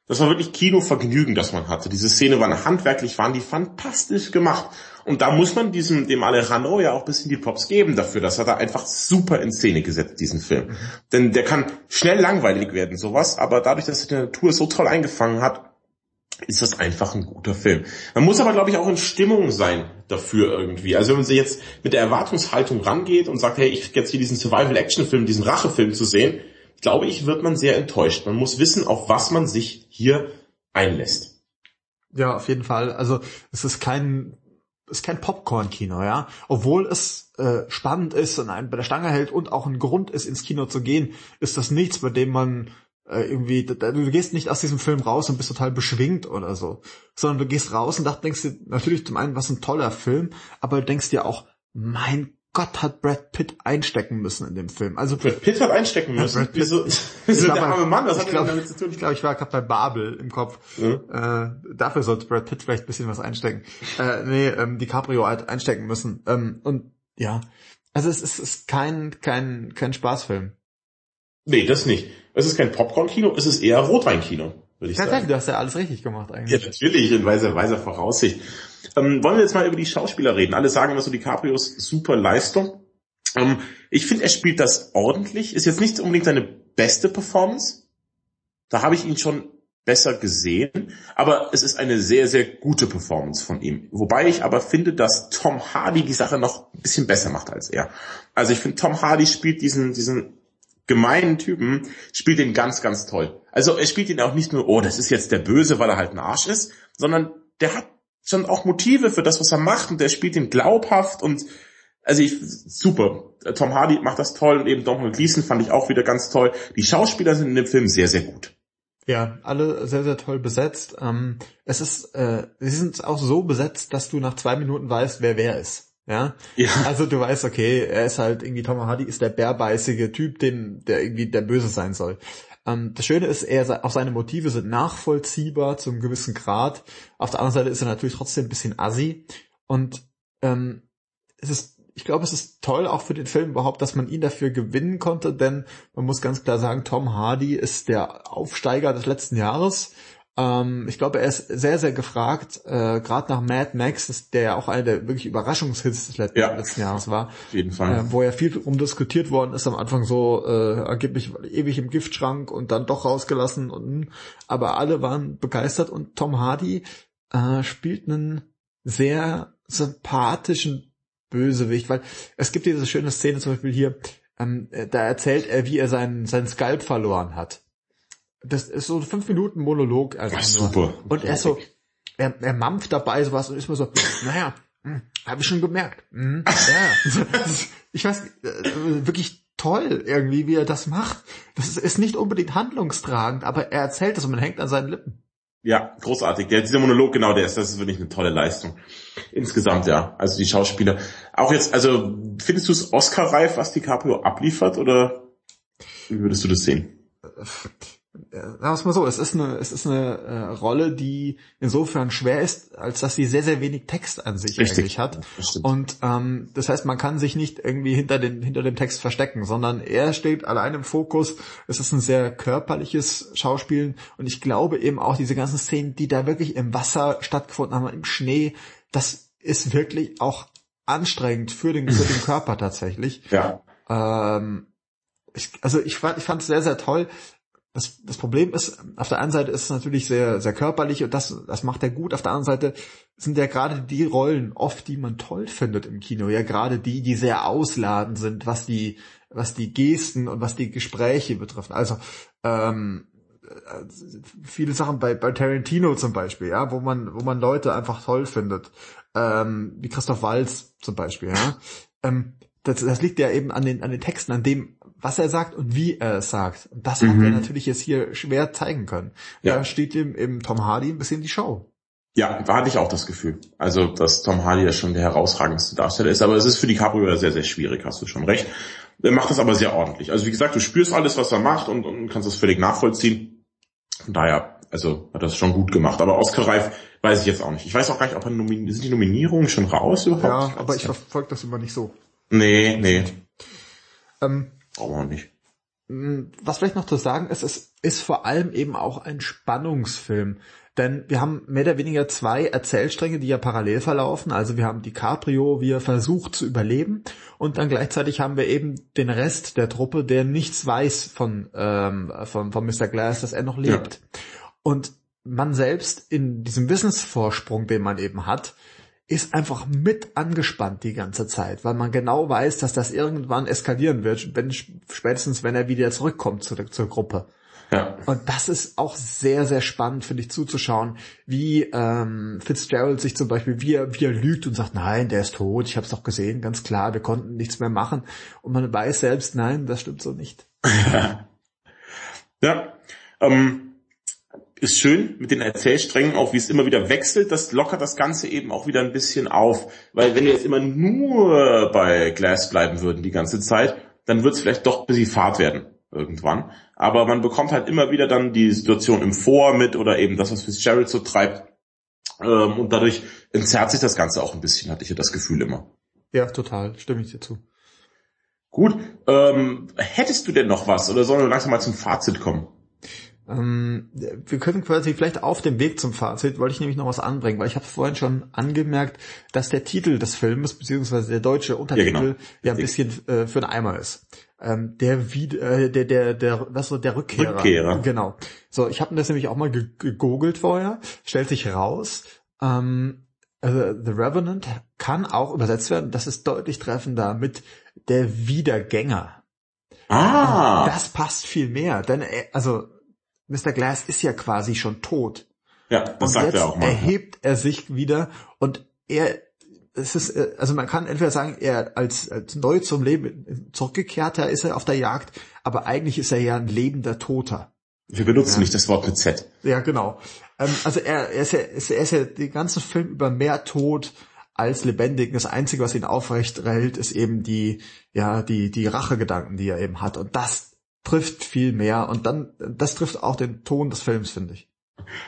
[0.09, 1.89] Das war wirklich Kinovergnügen, das man hatte.
[1.89, 4.71] Diese Szene waren handwerklich, waren die fantastisch gemacht.
[5.07, 8.21] Und da muss man diesem, dem Alejandro ja auch ein bisschen die Props geben dafür.
[8.21, 10.77] Das hat er einfach super in Szene gesetzt, diesen Film.
[11.13, 13.39] Denn der kann schnell langweilig werden, sowas.
[13.39, 15.71] Aber dadurch, dass er die Natur so toll eingefangen hat,
[16.49, 17.85] ist das einfach ein guter Film.
[18.17, 20.97] Man muss aber, glaube ich, auch in Stimmung sein dafür irgendwie.
[20.97, 24.11] Also wenn man sich jetzt mit der Erwartungshaltung rangeht und sagt, hey, ich krieg jetzt
[24.11, 26.41] hier diesen Survival-Action-Film, diesen Rachefilm zu sehen,
[26.81, 28.27] glaube ich, wird man sehr enttäuscht.
[28.27, 30.33] Man muss wissen, auf was man sich hier
[30.73, 31.45] einlässt.
[32.13, 32.93] Ja, auf jeden Fall.
[32.93, 33.21] Also
[33.53, 34.37] es ist kein
[34.89, 36.29] ist kein Popcorn-Kino, ja.
[36.49, 40.11] Obwohl es äh, spannend ist und einen bei der Stange hält und auch ein Grund
[40.11, 42.71] ist, ins Kino zu gehen, ist das nichts, bei dem man
[43.09, 46.55] äh, irgendwie, da- du gehst nicht aus diesem Film raus und bist total beschwingt oder
[46.57, 46.83] so,
[47.15, 50.31] sondern du gehst raus und denkst dir natürlich zum einen, was ein toller Film,
[50.61, 54.97] aber du denkst dir auch, mein Gott, hat Brad Pitt einstecken müssen in dem Film.
[54.97, 56.39] Also Brad Pitt hat einstecken müssen.
[56.39, 56.87] Brad Pitt- Wieso,
[57.27, 58.91] wieso der arme Mann, was ich hat glaub, damit zu tun?
[58.91, 60.59] Ich glaube, ich war gerade bei Babel im Kopf.
[60.81, 63.63] Äh, dafür sollte Brad Pitt vielleicht ein bisschen was einstecken.
[63.99, 66.23] Äh, nee, ähm, DiCaprio hat einstecken müssen.
[66.27, 67.43] Ähm, und ja,
[67.93, 70.53] also es ist, es ist kein, kein, kein Spaßfilm.
[71.45, 72.09] Nee, das nicht.
[72.35, 75.11] Es ist kein Popcorn-Kino, es ist eher Rotwein-Kino, würde ich sagen.
[75.11, 76.65] Tatsächlich, du hast ja alles richtig gemacht Ja, eigentlich.
[76.65, 78.41] natürlich, in weiser, weiser Voraussicht.
[78.97, 80.55] Ähm, wollen wir jetzt mal über die Schauspieler reden?
[80.55, 82.83] Alle sagen immer so, DiCaprios super Leistung.
[83.37, 83.59] Ähm,
[83.91, 85.55] ich finde, er spielt das ordentlich.
[85.55, 87.85] Ist jetzt nicht unbedingt seine beste Performance.
[88.69, 89.51] Da habe ich ihn schon
[89.85, 90.93] besser gesehen.
[91.15, 93.89] Aber es ist eine sehr, sehr gute Performance von ihm.
[93.93, 97.71] Wobei ich aber finde, dass Tom Hardy die Sache noch ein bisschen besser macht als
[97.71, 97.91] er.
[98.35, 100.35] Also ich finde, Tom Hardy spielt diesen, diesen
[100.87, 103.41] gemeinen Typen, spielt den ganz, ganz toll.
[103.57, 105.97] Also er spielt ihn auch nicht nur, oh, das ist jetzt der Böse, weil er
[105.97, 107.31] halt ein Arsch ist, sondern
[107.63, 107.87] der hat
[108.23, 111.43] schon auch Motive für das, was er macht und der spielt ihn glaubhaft und
[112.03, 113.33] also ich, super.
[113.55, 116.53] Tom Hardy macht das toll und eben Donald Gleason fand ich auch wieder ganz toll.
[116.77, 118.53] Die Schauspieler sind in dem Film sehr, sehr gut.
[119.07, 120.97] Ja, alle sehr, sehr toll besetzt.
[121.01, 125.23] Ähm, es ist, äh, sie sind auch so besetzt, dass du nach zwei Minuten weißt,
[125.23, 125.95] wer wer ist.
[126.07, 126.35] Ja?
[126.57, 126.69] Ja.
[126.85, 130.85] Also du weißt, okay, er ist halt irgendwie, Tom Hardy ist der bärbeißige Typ, den,
[130.85, 132.19] der irgendwie der Böse sein soll.
[132.67, 136.85] Ähm, das Schöne ist, er, auch seine Motive sind nachvollziehbar zu einem gewissen Grad.
[137.19, 139.27] Auf der anderen Seite ist er natürlich trotzdem ein bisschen assi.
[139.67, 140.03] Und
[140.43, 140.83] ähm,
[141.39, 144.21] es ist ich glaube, es ist toll auch für den Film überhaupt, dass man ihn
[144.21, 145.65] dafür gewinnen konnte, denn
[145.95, 149.93] man muss ganz klar sagen, Tom Hardy ist der Aufsteiger des letzten Jahres.
[150.39, 154.55] Ähm, ich glaube, er ist sehr, sehr gefragt, äh, gerade nach Mad Max, der ja
[154.57, 156.55] auch einer der wirklich Überraschungshits des letzten, Ja.
[156.55, 157.99] letzten Jahres war, Auf jeden Fall.
[157.99, 161.89] äh, wo ja viel drum diskutiert worden ist, am Anfang so äh, angeblich ewig im
[161.89, 164.09] Giftschrank und dann doch rausgelassen und
[164.47, 166.83] aber alle waren begeistert und Tom Hardy
[167.33, 168.43] äh, spielt einen
[168.85, 170.93] sehr sympathischen
[171.31, 172.03] Bösewicht, weil
[172.37, 173.97] es gibt diese schöne Szene zum Beispiel hier,
[174.39, 177.63] ähm, äh, da erzählt er, wie er seinen, seinen Skalp verloren hat.
[178.43, 180.19] Das ist so ein fünf Minuten Monolog.
[180.19, 180.95] Also super.
[181.09, 181.59] Und er ist so,
[182.17, 183.91] er, er mampft dabei sowas und ist mir so,
[184.25, 184.55] naja,
[185.27, 186.05] habe ich schon gemerkt.
[186.13, 187.15] Hm, ja.
[187.93, 191.17] Ich weiß, äh, wirklich toll irgendwie, wie er das macht.
[191.55, 194.89] Das ist, ist nicht unbedingt handlungstragend, aber er erzählt es und man hängt an seinen
[194.89, 195.23] Lippen.
[195.63, 196.49] Ja, großartig.
[196.49, 198.77] Der, dieser Monolog, genau, der ist, das ist wirklich eine tolle Leistung.
[199.33, 200.15] Insgesamt, ja.
[200.19, 200.99] Also die Schauspieler.
[201.33, 205.25] Auch jetzt, also, findest du es Oscar-reif, was DiCaprio abliefert, oder
[206.09, 207.11] wie würdest du das sehen?
[208.31, 212.11] Sagen wir es mal so, es ist eine, es ist eine äh, Rolle, die insofern
[212.11, 214.79] schwer ist, als dass sie sehr, sehr wenig Text an sich Richtig.
[214.79, 215.27] eigentlich hat.
[215.39, 215.65] Stimmt.
[215.65, 219.45] Und ähm, das heißt, man kann sich nicht irgendwie hinter, den, hinter dem Text verstecken,
[219.45, 221.37] sondern er steht allein im Fokus.
[221.67, 226.09] Es ist ein sehr körperliches Schauspielen und ich glaube eben auch diese ganzen Szenen, die
[226.09, 228.55] da wirklich im Wasser stattgefunden haben, im Schnee,
[228.93, 230.49] das ist wirklich auch
[230.87, 233.23] anstrengend für den, für den Körper tatsächlich.
[233.31, 233.63] Ja.
[233.89, 234.69] Ähm,
[235.35, 237.09] ich, also ich fand ich fand es sehr, sehr toll.
[237.77, 241.13] Das, das Problem ist, auf der einen Seite ist es natürlich sehr, sehr körperlich und
[241.13, 242.15] das, das macht er gut.
[242.15, 242.73] Auf der anderen Seite
[243.19, 247.03] sind ja gerade die Rollen oft, die man toll findet im Kino, ja gerade die,
[247.03, 248.99] die sehr ausladend sind, was die,
[249.29, 251.71] was die Gesten und was die Gespräche betrifft.
[251.71, 251.99] Also
[252.45, 253.09] ähm,
[253.43, 253.85] äh,
[254.43, 258.25] viele Sachen bei, bei Tarantino zum Beispiel, ja, wo man, wo man Leute einfach toll
[258.25, 258.71] findet,
[259.15, 261.59] ähm, wie Christoph Waltz zum Beispiel, ja.
[262.03, 262.36] Ähm,
[262.67, 265.55] das, das liegt ja eben an den, an den Texten, an dem, was er sagt
[265.55, 266.69] und wie er es sagt.
[266.73, 267.25] Und das hat Mhm.
[267.25, 269.13] er natürlich jetzt hier schwer zeigen können.
[269.43, 269.57] Ja.
[269.57, 271.71] Da steht ihm im Tom Hardy ein bisschen die Show.
[272.17, 273.39] Ja, da hatte ich auch das Gefühl.
[273.59, 277.15] Also, dass Tom Hardy ja schon der herausragendste Darsteller ist, aber es ist für DiCaprio
[277.17, 278.47] sehr, sehr schwierig, hast du schon recht.
[279.03, 280.11] Er macht das aber sehr ordentlich.
[280.11, 283.45] Also, wie gesagt, du spürst alles, was er macht und, und kannst das völlig nachvollziehen.
[284.03, 286.01] Von daher, also, hat das schon gut gemacht.
[286.01, 286.71] Aber Oscar Reif
[287.03, 287.67] weiß ich jetzt auch nicht.
[287.67, 290.55] Ich weiß auch gar nicht, ob er nominiert, sind die Nominierungen schon raus überhaupt?
[290.55, 291.93] Ja, aber ich verfolge das immer nicht so.
[292.31, 293.05] Nee, nee,
[294.21, 295.31] Ähm, brauchen wir nicht.
[296.43, 300.39] was vielleicht noch zu sagen ist, es ist vor allem eben auch ein Spannungsfilm.
[300.77, 304.31] Denn wir haben mehr oder weniger zwei Erzählstränge, die ja parallel verlaufen.
[304.31, 307.03] Also wir haben DiCaprio, wie er versucht zu überleben.
[307.39, 312.13] Und dann gleichzeitig haben wir eben den Rest der Truppe, der nichts weiß von, ähm,
[312.25, 312.89] von, von Mr.
[312.89, 314.03] Glass, dass er noch lebt.
[314.63, 314.93] Und
[315.25, 318.55] man selbst in diesem Wissensvorsprung, den man eben hat,
[319.09, 324.03] ist einfach mit angespannt die ganze Zeit, weil man genau weiß, dass das irgendwann eskalieren
[324.03, 327.27] wird, wenn, spätestens wenn er wieder zurückkommt zu der, zur Gruppe.
[327.71, 327.97] Ja.
[328.07, 333.29] Und das ist auch sehr, sehr spannend, finde ich, zuzuschauen, wie ähm, Fitzgerald sich zum
[333.29, 335.91] Beispiel, wie er, wie er lügt und sagt, nein, der ist tot, ich habe es
[335.91, 338.03] doch gesehen, ganz klar, wir konnten nichts mehr machen.
[338.43, 340.47] Und man weiß selbst, nein, das stimmt so nicht.
[342.43, 342.75] Ja,
[343.21, 343.66] ähm,
[344.59, 348.27] ist schön mit den Erzählsträngen, auch wie es immer wieder wechselt, das lockert das Ganze
[348.29, 349.71] eben auch wieder ein bisschen auf.
[349.93, 353.77] Weil wenn wir jetzt immer nur bei Glass bleiben würden die ganze Zeit,
[354.07, 356.51] dann wird es vielleicht doch ein bisschen Fahrt werden irgendwann.
[356.75, 360.33] Aber man bekommt halt immer wieder dann die Situation im Vor mit oder eben das,
[360.33, 361.45] was Fitzgerald so treibt.
[362.23, 363.03] Ähm, und dadurch
[363.33, 365.71] entzerrt sich das Ganze auch ein bisschen, hatte ich ja das Gefühl immer.
[366.13, 367.39] Ja, total, stimme ich dir zu.
[368.51, 368.75] Gut,
[369.07, 372.49] ähm, hättest du denn noch was oder sollen wir langsam mal zum Fazit kommen?
[373.29, 377.01] Ähm, wir können quasi vielleicht auf dem Weg zum Fazit, wollte ich nämlich noch was
[377.01, 379.01] anbringen, weil ich habe vorhin schon angemerkt,
[379.33, 382.55] dass der Titel des Filmes, beziehungsweise der deutsche Untertitel, ja, genau.
[382.55, 384.07] ein bisschen äh, für den Eimer ist.
[384.41, 387.37] Ähm, der, wie, äh, der, der, der, was so, der Rückkehrer.
[387.37, 387.79] Rückkehrer.
[387.81, 388.17] Genau.
[388.51, 392.05] So, ich habe das nämlich auch mal ge- gegoogelt vorher, stellt sich raus,
[392.41, 393.07] ähm,
[393.41, 394.47] also The Revenant
[394.79, 397.43] kann auch übersetzt werden, das ist deutlich treffender mit
[397.89, 399.23] der Wiedergänger.
[399.89, 402.03] Ah, Das passt viel mehr, denn
[402.33, 402.69] also
[403.29, 403.53] Mr.
[403.53, 405.27] Glass ist ja quasi schon tot.
[405.71, 406.67] ja, das und sagt jetzt er auch mal.
[406.67, 409.19] erhebt er sich wieder und er,
[409.75, 414.31] es ist, äh, also man kann entweder sagen, er als, als neu zum Leben zurückgekehrter
[414.31, 417.53] ist er auf der Jagd, aber eigentlich ist er ja ein lebender Toter.
[417.89, 418.41] Wir benutzen ja.
[418.41, 419.29] nicht das Wort mit Z.
[419.43, 420.01] Ja, genau.
[420.39, 423.93] Ähm, also er, er, ist ja, er ist ja den ganzen Film über mehr Tod
[424.35, 425.13] als lebendig.
[425.13, 427.63] Das Einzige, was ihn aufrecht hält, ist eben die,
[427.93, 429.97] ja, die, die Rachegedanken, die er eben hat.
[429.97, 430.56] Und das
[430.87, 431.89] trifft viel mehr.
[431.89, 434.49] Und dann, das trifft auch den Ton des Films, finde ich.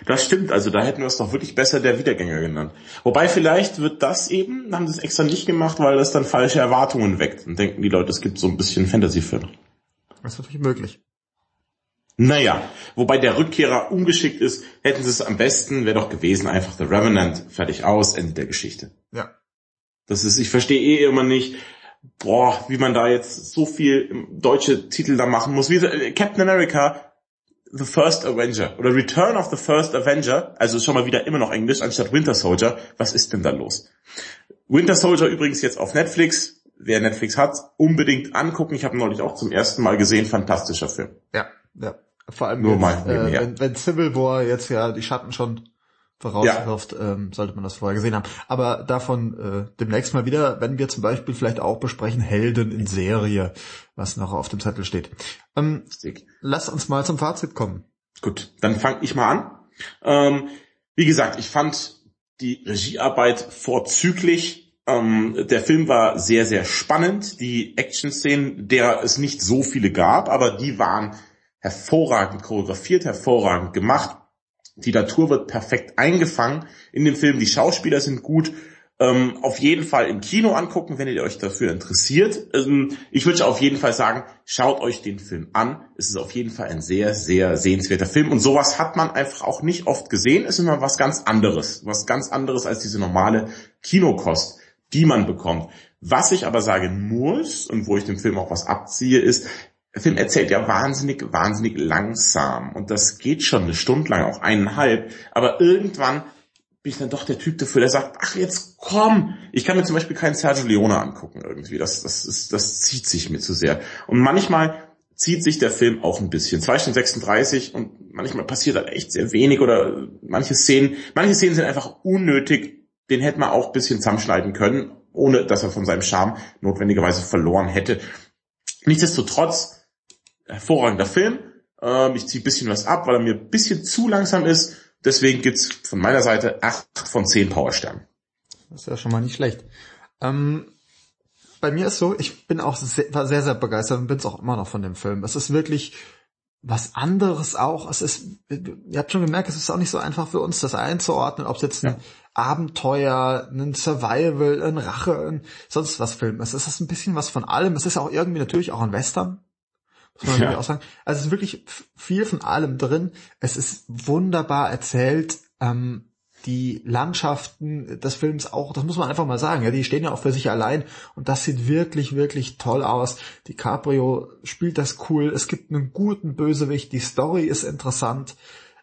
[0.06, 2.72] Das stimmt, also da hätten wir es doch wirklich besser der Wiedergänger genannt.
[3.04, 6.58] Wobei vielleicht wird das eben, haben sie es extra nicht gemacht, weil das dann falsche
[6.58, 7.46] Erwartungen weckt.
[7.46, 9.48] Und denken die Leute, es gibt so ein bisschen Fantasy-Film.
[10.22, 11.00] Das ist natürlich möglich.
[12.16, 16.72] Naja, wobei der Rückkehrer ungeschickt ist, hätten sie es am besten, wäre doch gewesen, einfach
[16.72, 18.90] The Revenant, fertig aus, Ende der Geschichte.
[19.12, 19.30] Ja.
[20.06, 21.54] Das ist, ich verstehe eh immer nicht,
[22.18, 25.70] boah, wie man da jetzt so viel deutsche Titel da machen muss.
[25.70, 27.12] Wie äh, Captain America,
[27.70, 31.52] The First Avenger oder Return of the First Avenger, also schon mal wieder immer noch
[31.52, 32.78] Englisch anstatt Winter Soldier.
[32.96, 33.88] Was ist denn da los?
[34.68, 36.62] Winter Soldier übrigens jetzt auf Netflix.
[36.80, 38.74] Wer Netflix hat, unbedingt angucken.
[38.76, 40.26] Ich habe neulich auch zum ersten Mal gesehen.
[40.26, 41.10] Fantastischer Film.
[41.34, 41.96] Ja, ja.
[42.30, 45.68] Vor allem, Nur jetzt, mal äh, wenn, wenn Civil War jetzt ja die Schatten schon
[46.20, 47.12] vorauswirft, ja.
[47.12, 48.28] ähm, sollte man das vorher gesehen haben.
[48.48, 52.86] Aber davon äh, demnächst mal wieder, wenn wir zum Beispiel vielleicht auch besprechen Helden in
[52.86, 53.52] Serie,
[53.94, 55.10] was noch auf dem Zettel steht.
[55.56, 55.84] Ähm,
[56.40, 57.84] lass uns mal zum Fazit kommen.
[58.20, 59.50] Gut, dann fange ich mal an.
[60.02, 60.48] Ähm,
[60.96, 61.96] wie gesagt, ich fand
[62.40, 64.76] die Regiearbeit vorzüglich.
[64.86, 67.40] Ähm, der Film war sehr, sehr spannend.
[67.40, 71.14] Die Action-Szenen, derer es nicht so viele gab, aber die waren
[71.60, 74.16] hervorragend choreografiert, hervorragend gemacht.
[74.84, 77.38] Die Natur wird perfekt eingefangen in dem Film.
[77.38, 78.52] Die Schauspieler sind gut.
[79.00, 82.48] Ähm, auf jeden Fall im Kino angucken, wenn ihr euch dafür interessiert.
[82.52, 85.84] Ähm, ich würde auf jeden Fall sagen, schaut euch den Film an.
[85.96, 88.32] Es ist auf jeden Fall ein sehr, sehr sehenswerter Film.
[88.32, 90.44] Und sowas hat man einfach auch nicht oft gesehen.
[90.44, 91.82] Es ist immer was ganz anderes.
[91.84, 93.50] Was ganz anderes als diese normale
[93.82, 94.58] Kinokost,
[94.92, 95.70] die man bekommt.
[96.00, 99.46] Was ich aber sagen muss und wo ich dem Film auch was abziehe, ist,
[99.98, 102.74] der Film erzählt ja wahnsinnig, wahnsinnig langsam.
[102.74, 105.12] Und das geht schon eine Stunde lang, auch eineinhalb.
[105.32, 106.22] Aber irgendwann
[106.82, 109.34] bin ich dann doch der Typ dafür, der sagt, ach jetzt komm.
[109.50, 111.78] Ich kann mir zum Beispiel keinen Sergio Leone angucken irgendwie.
[111.78, 113.80] Das, das, ist, das zieht sich mir zu sehr.
[114.06, 114.84] Und manchmal
[115.16, 116.62] zieht sich der Film auch ein bisschen.
[116.62, 121.56] 2 Stunden 36 und manchmal passiert halt echt sehr wenig oder manche Szenen, manche Szenen
[121.56, 122.86] sind einfach unnötig.
[123.10, 127.22] Den hätte man auch ein bisschen zusammenschneiden können, ohne dass er von seinem Charme notwendigerweise
[127.22, 127.98] verloren hätte.
[128.84, 129.77] Nichtsdestotrotz
[130.48, 131.38] hervorragender Film.
[131.80, 134.76] Ähm, ich ziehe ein bisschen was ab, weil er mir ein bisschen zu langsam ist.
[135.04, 138.06] Deswegen gibt's von meiner Seite acht von zehn Powersternen.
[138.70, 139.64] Das ist ja schon mal nicht schlecht.
[140.20, 140.66] Ähm,
[141.60, 144.26] bei mir ist so, ich bin auch sehr, war sehr, sehr begeistert und bin es
[144.26, 145.24] auch immer noch von dem Film.
[145.24, 145.94] Es ist wirklich
[146.62, 147.88] was anderes auch.
[147.88, 150.74] Es ist, ihr habt schon gemerkt, es ist auch nicht so einfach für uns, das
[150.74, 151.98] einzuordnen, ob es jetzt ein ja.
[152.34, 156.54] Abenteuer, ein Survival, ein Rache, ein sonst was Film ist.
[156.54, 157.74] Es ist ein bisschen was von allem.
[157.74, 159.44] Es ist auch irgendwie natürlich auch ein Western.
[160.22, 160.58] Muss man ja.
[160.58, 160.80] auch sagen.
[161.04, 161.64] Also es ist wirklich
[161.96, 163.12] viel von allem drin.
[163.40, 165.38] Es ist wunderbar erzählt.
[165.60, 166.08] Ähm,
[166.46, 170.12] die Landschaften des Films auch, das muss man einfach mal sagen, ja, die stehen ja
[170.12, 173.16] auch für sich allein und das sieht wirklich, wirklich toll aus.
[173.48, 178.36] Die Caprio spielt das cool, es gibt einen guten Bösewicht, die Story ist interessant.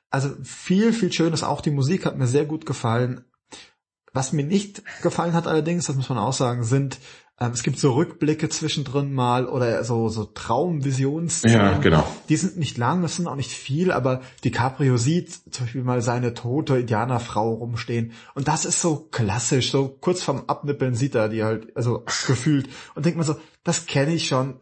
[0.10, 3.26] Also viel, viel Schönes, auch die Musik hat mir sehr gut gefallen.
[4.14, 7.00] Was mir nicht gefallen hat allerdings, das muss man auch sagen, sind
[7.40, 11.44] ähm, es gibt so Rückblicke zwischendrin mal oder so, so Traumvisions.
[11.44, 12.08] Ja, genau.
[12.30, 16.02] Die sind nicht lang, das sind auch nicht viel, aber DiCaprio sieht zum Beispiel mal
[16.02, 18.14] seine tote Indianerfrau rumstehen.
[18.36, 22.70] Und das ist so klassisch, so kurz vorm Abnippeln sieht er die halt, also gefühlt.
[22.96, 24.56] Und denkt man so, das kenne ich schon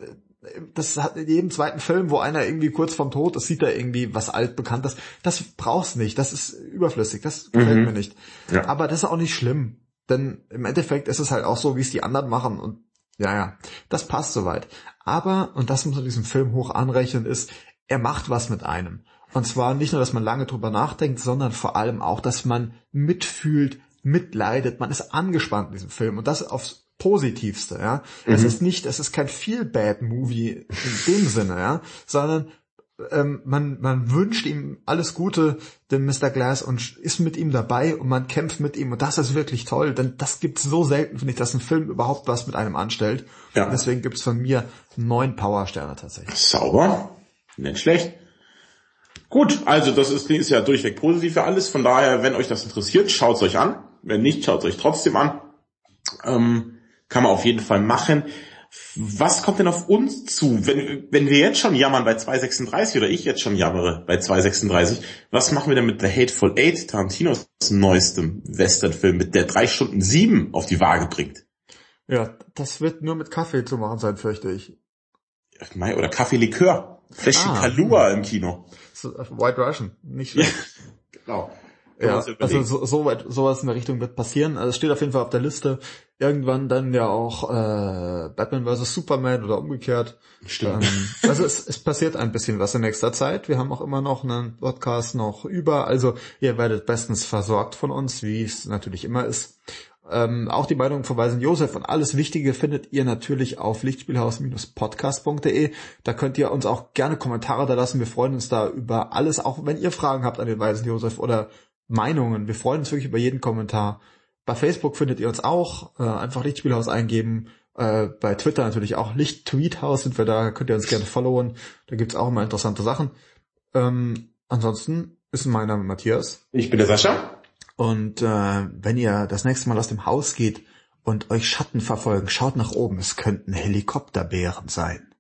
[0.73, 3.75] das hat in jedem zweiten Film, wo einer irgendwie kurz vorm Tod ist, sieht er
[3.75, 4.97] irgendwie was altbekanntes.
[5.21, 7.85] Das brauchst nicht, das ist überflüssig, das gefällt mhm.
[7.85, 8.15] mir nicht.
[8.51, 8.65] Ja.
[8.65, 9.77] Aber das ist auch nicht schlimm.
[10.09, 12.83] Denn im Endeffekt ist es halt auch so, wie es die anderen machen und
[13.17, 13.57] ja, ja,
[13.89, 14.67] das passt soweit.
[14.99, 17.51] Aber, und das muss man diesem Film hoch anrechnen, ist,
[17.87, 19.05] er macht was mit einem.
[19.33, 22.73] Und zwar nicht nur, dass man lange drüber nachdenkt, sondern vor allem auch, dass man
[22.91, 24.79] mitfühlt, mitleidet.
[24.79, 28.03] Man ist angespannt in diesem Film und das aufs Positivste, ja.
[28.25, 28.33] Mhm.
[28.33, 30.67] Es ist nicht, es ist kein Feel Bad Movie in
[31.07, 32.51] dem Sinne, ja, sondern
[33.11, 35.57] ähm, man, man wünscht ihm alles Gute,
[35.91, 36.29] dem Mr.
[36.29, 38.91] Glass, und ist mit ihm dabei und man kämpft mit ihm.
[38.91, 41.89] Und das ist wirklich toll, denn das gibt's so selten, finde ich, dass ein Film
[41.89, 43.25] überhaupt was mit einem anstellt.
[43.55, 43.69] Ja.
[43.69, 44.65] deswegen gibt's von mir
[44.95, 46.37] neun Powersterne tatsächlich.
[46.37, 47.09] Sauber.
[47.57, 48.13] Nicht schlecht.
[49.29, 51.67] Gut, also das ist, ist ja durchweg positiv für alles.
[51.67, 53.83] Von daher, wenn euch das interessiert, schaut's euch an.
[54.03, 55.41] Wenn nicht, schaut's euch trotzdem an.
[56.23, 56.77] Ähm,
[57.09, 58.23] kann man auf jeden Fall machen.
[58.95, 63.09] Was kommt denn auf uns zu, wenn, wenn wir jetzt schon jammern bei 236 oder
[63.09, 65.01] ich jetzt schon jammere bei 236,
[65.31, 70.01] was machen wir denn mit The Hateful Eight, Tarantinos neuestem Westernfilm, mit der drei Stunden
[70.01, 71.45] sieben auf die Waage bringt?
[72.07, 74.77] Ja, das wird nur mit Kaffee zu machen sein, fürchte ich.
[75.75, 76.93] Oder Kaffeelikör.
[77.11, 78.65] Fläschchen ah, Kalua im Kino.
[78.93, 80.53] So, äh, White Russian, nicht schlecht.
[81.25, 81.51] genau.
[81.99, 84.57] Ja, also so, so weit, sowas in der Richtung wird passieren.
[84.57, 85.79] Also es steht auf jeden Fall auf der Liste.
[86.23, 88.93] Irgendwann dann ja auch äh, Batman vs.
[88.93, 90.17] Superman oder umgekehrt.
[90.45, 90.85] Stimmt.
[90.85, 93.49] Ähm, also es, es passiert ein bisschen was in nächster Zeit.
[93.49, 95.85] Wir haben auch immer noch einen Podcast noch über.
[95.85, 99.59] Also ihr werdet bestens versorgt von uns, wie es natürlich immer ist.
[100.09, 105.71] Ähm, auch die Meinung von Weisen Josef und alles Wichtige findet ihr natürlich auf lichtspielhaus-podcast.de.
[106.05, 107.99] Da könnt ihr uns auch gerne Kommentare da lassen.
[107.99, 111.19] Wir freuen uns da über alles, auch wenn ihr Fragen habt an den Weisen Josef
[111.19, 111.49] oder
[111.89, 112.47] Meinungen.
[112.47, 113.99] Wir freuen uns wirklich über jeden Kommentar.
[114.45, 115.97] Bei Facebook findet ihr uns auch.
[115.99, 117.47] Äh, einfach Lichtspielhaus eingeben.
[117.75, 120.51] Äh, bei Twitter natürlich auch Licht-Tweethaus sind wir da.
[120.51, 121.55] Könnt ihr uns gerne followen.
[121.87, 123.11] Da gibt's auch immer interessante Sachen.
[123.73, 126.47] Ähm, ansonsten ist mein Name Matthias.
[126.51, 127.41] Ich bin der Sascha.
[127.75, 130.63] Und äh, wenn ihr das nächste Mal aus dem Haus geht
[131.03, 132.99] und euch Schatten verfolgen, schaut nach oben.
[132.99, 135.12] Es könnten Helikopterbären sein.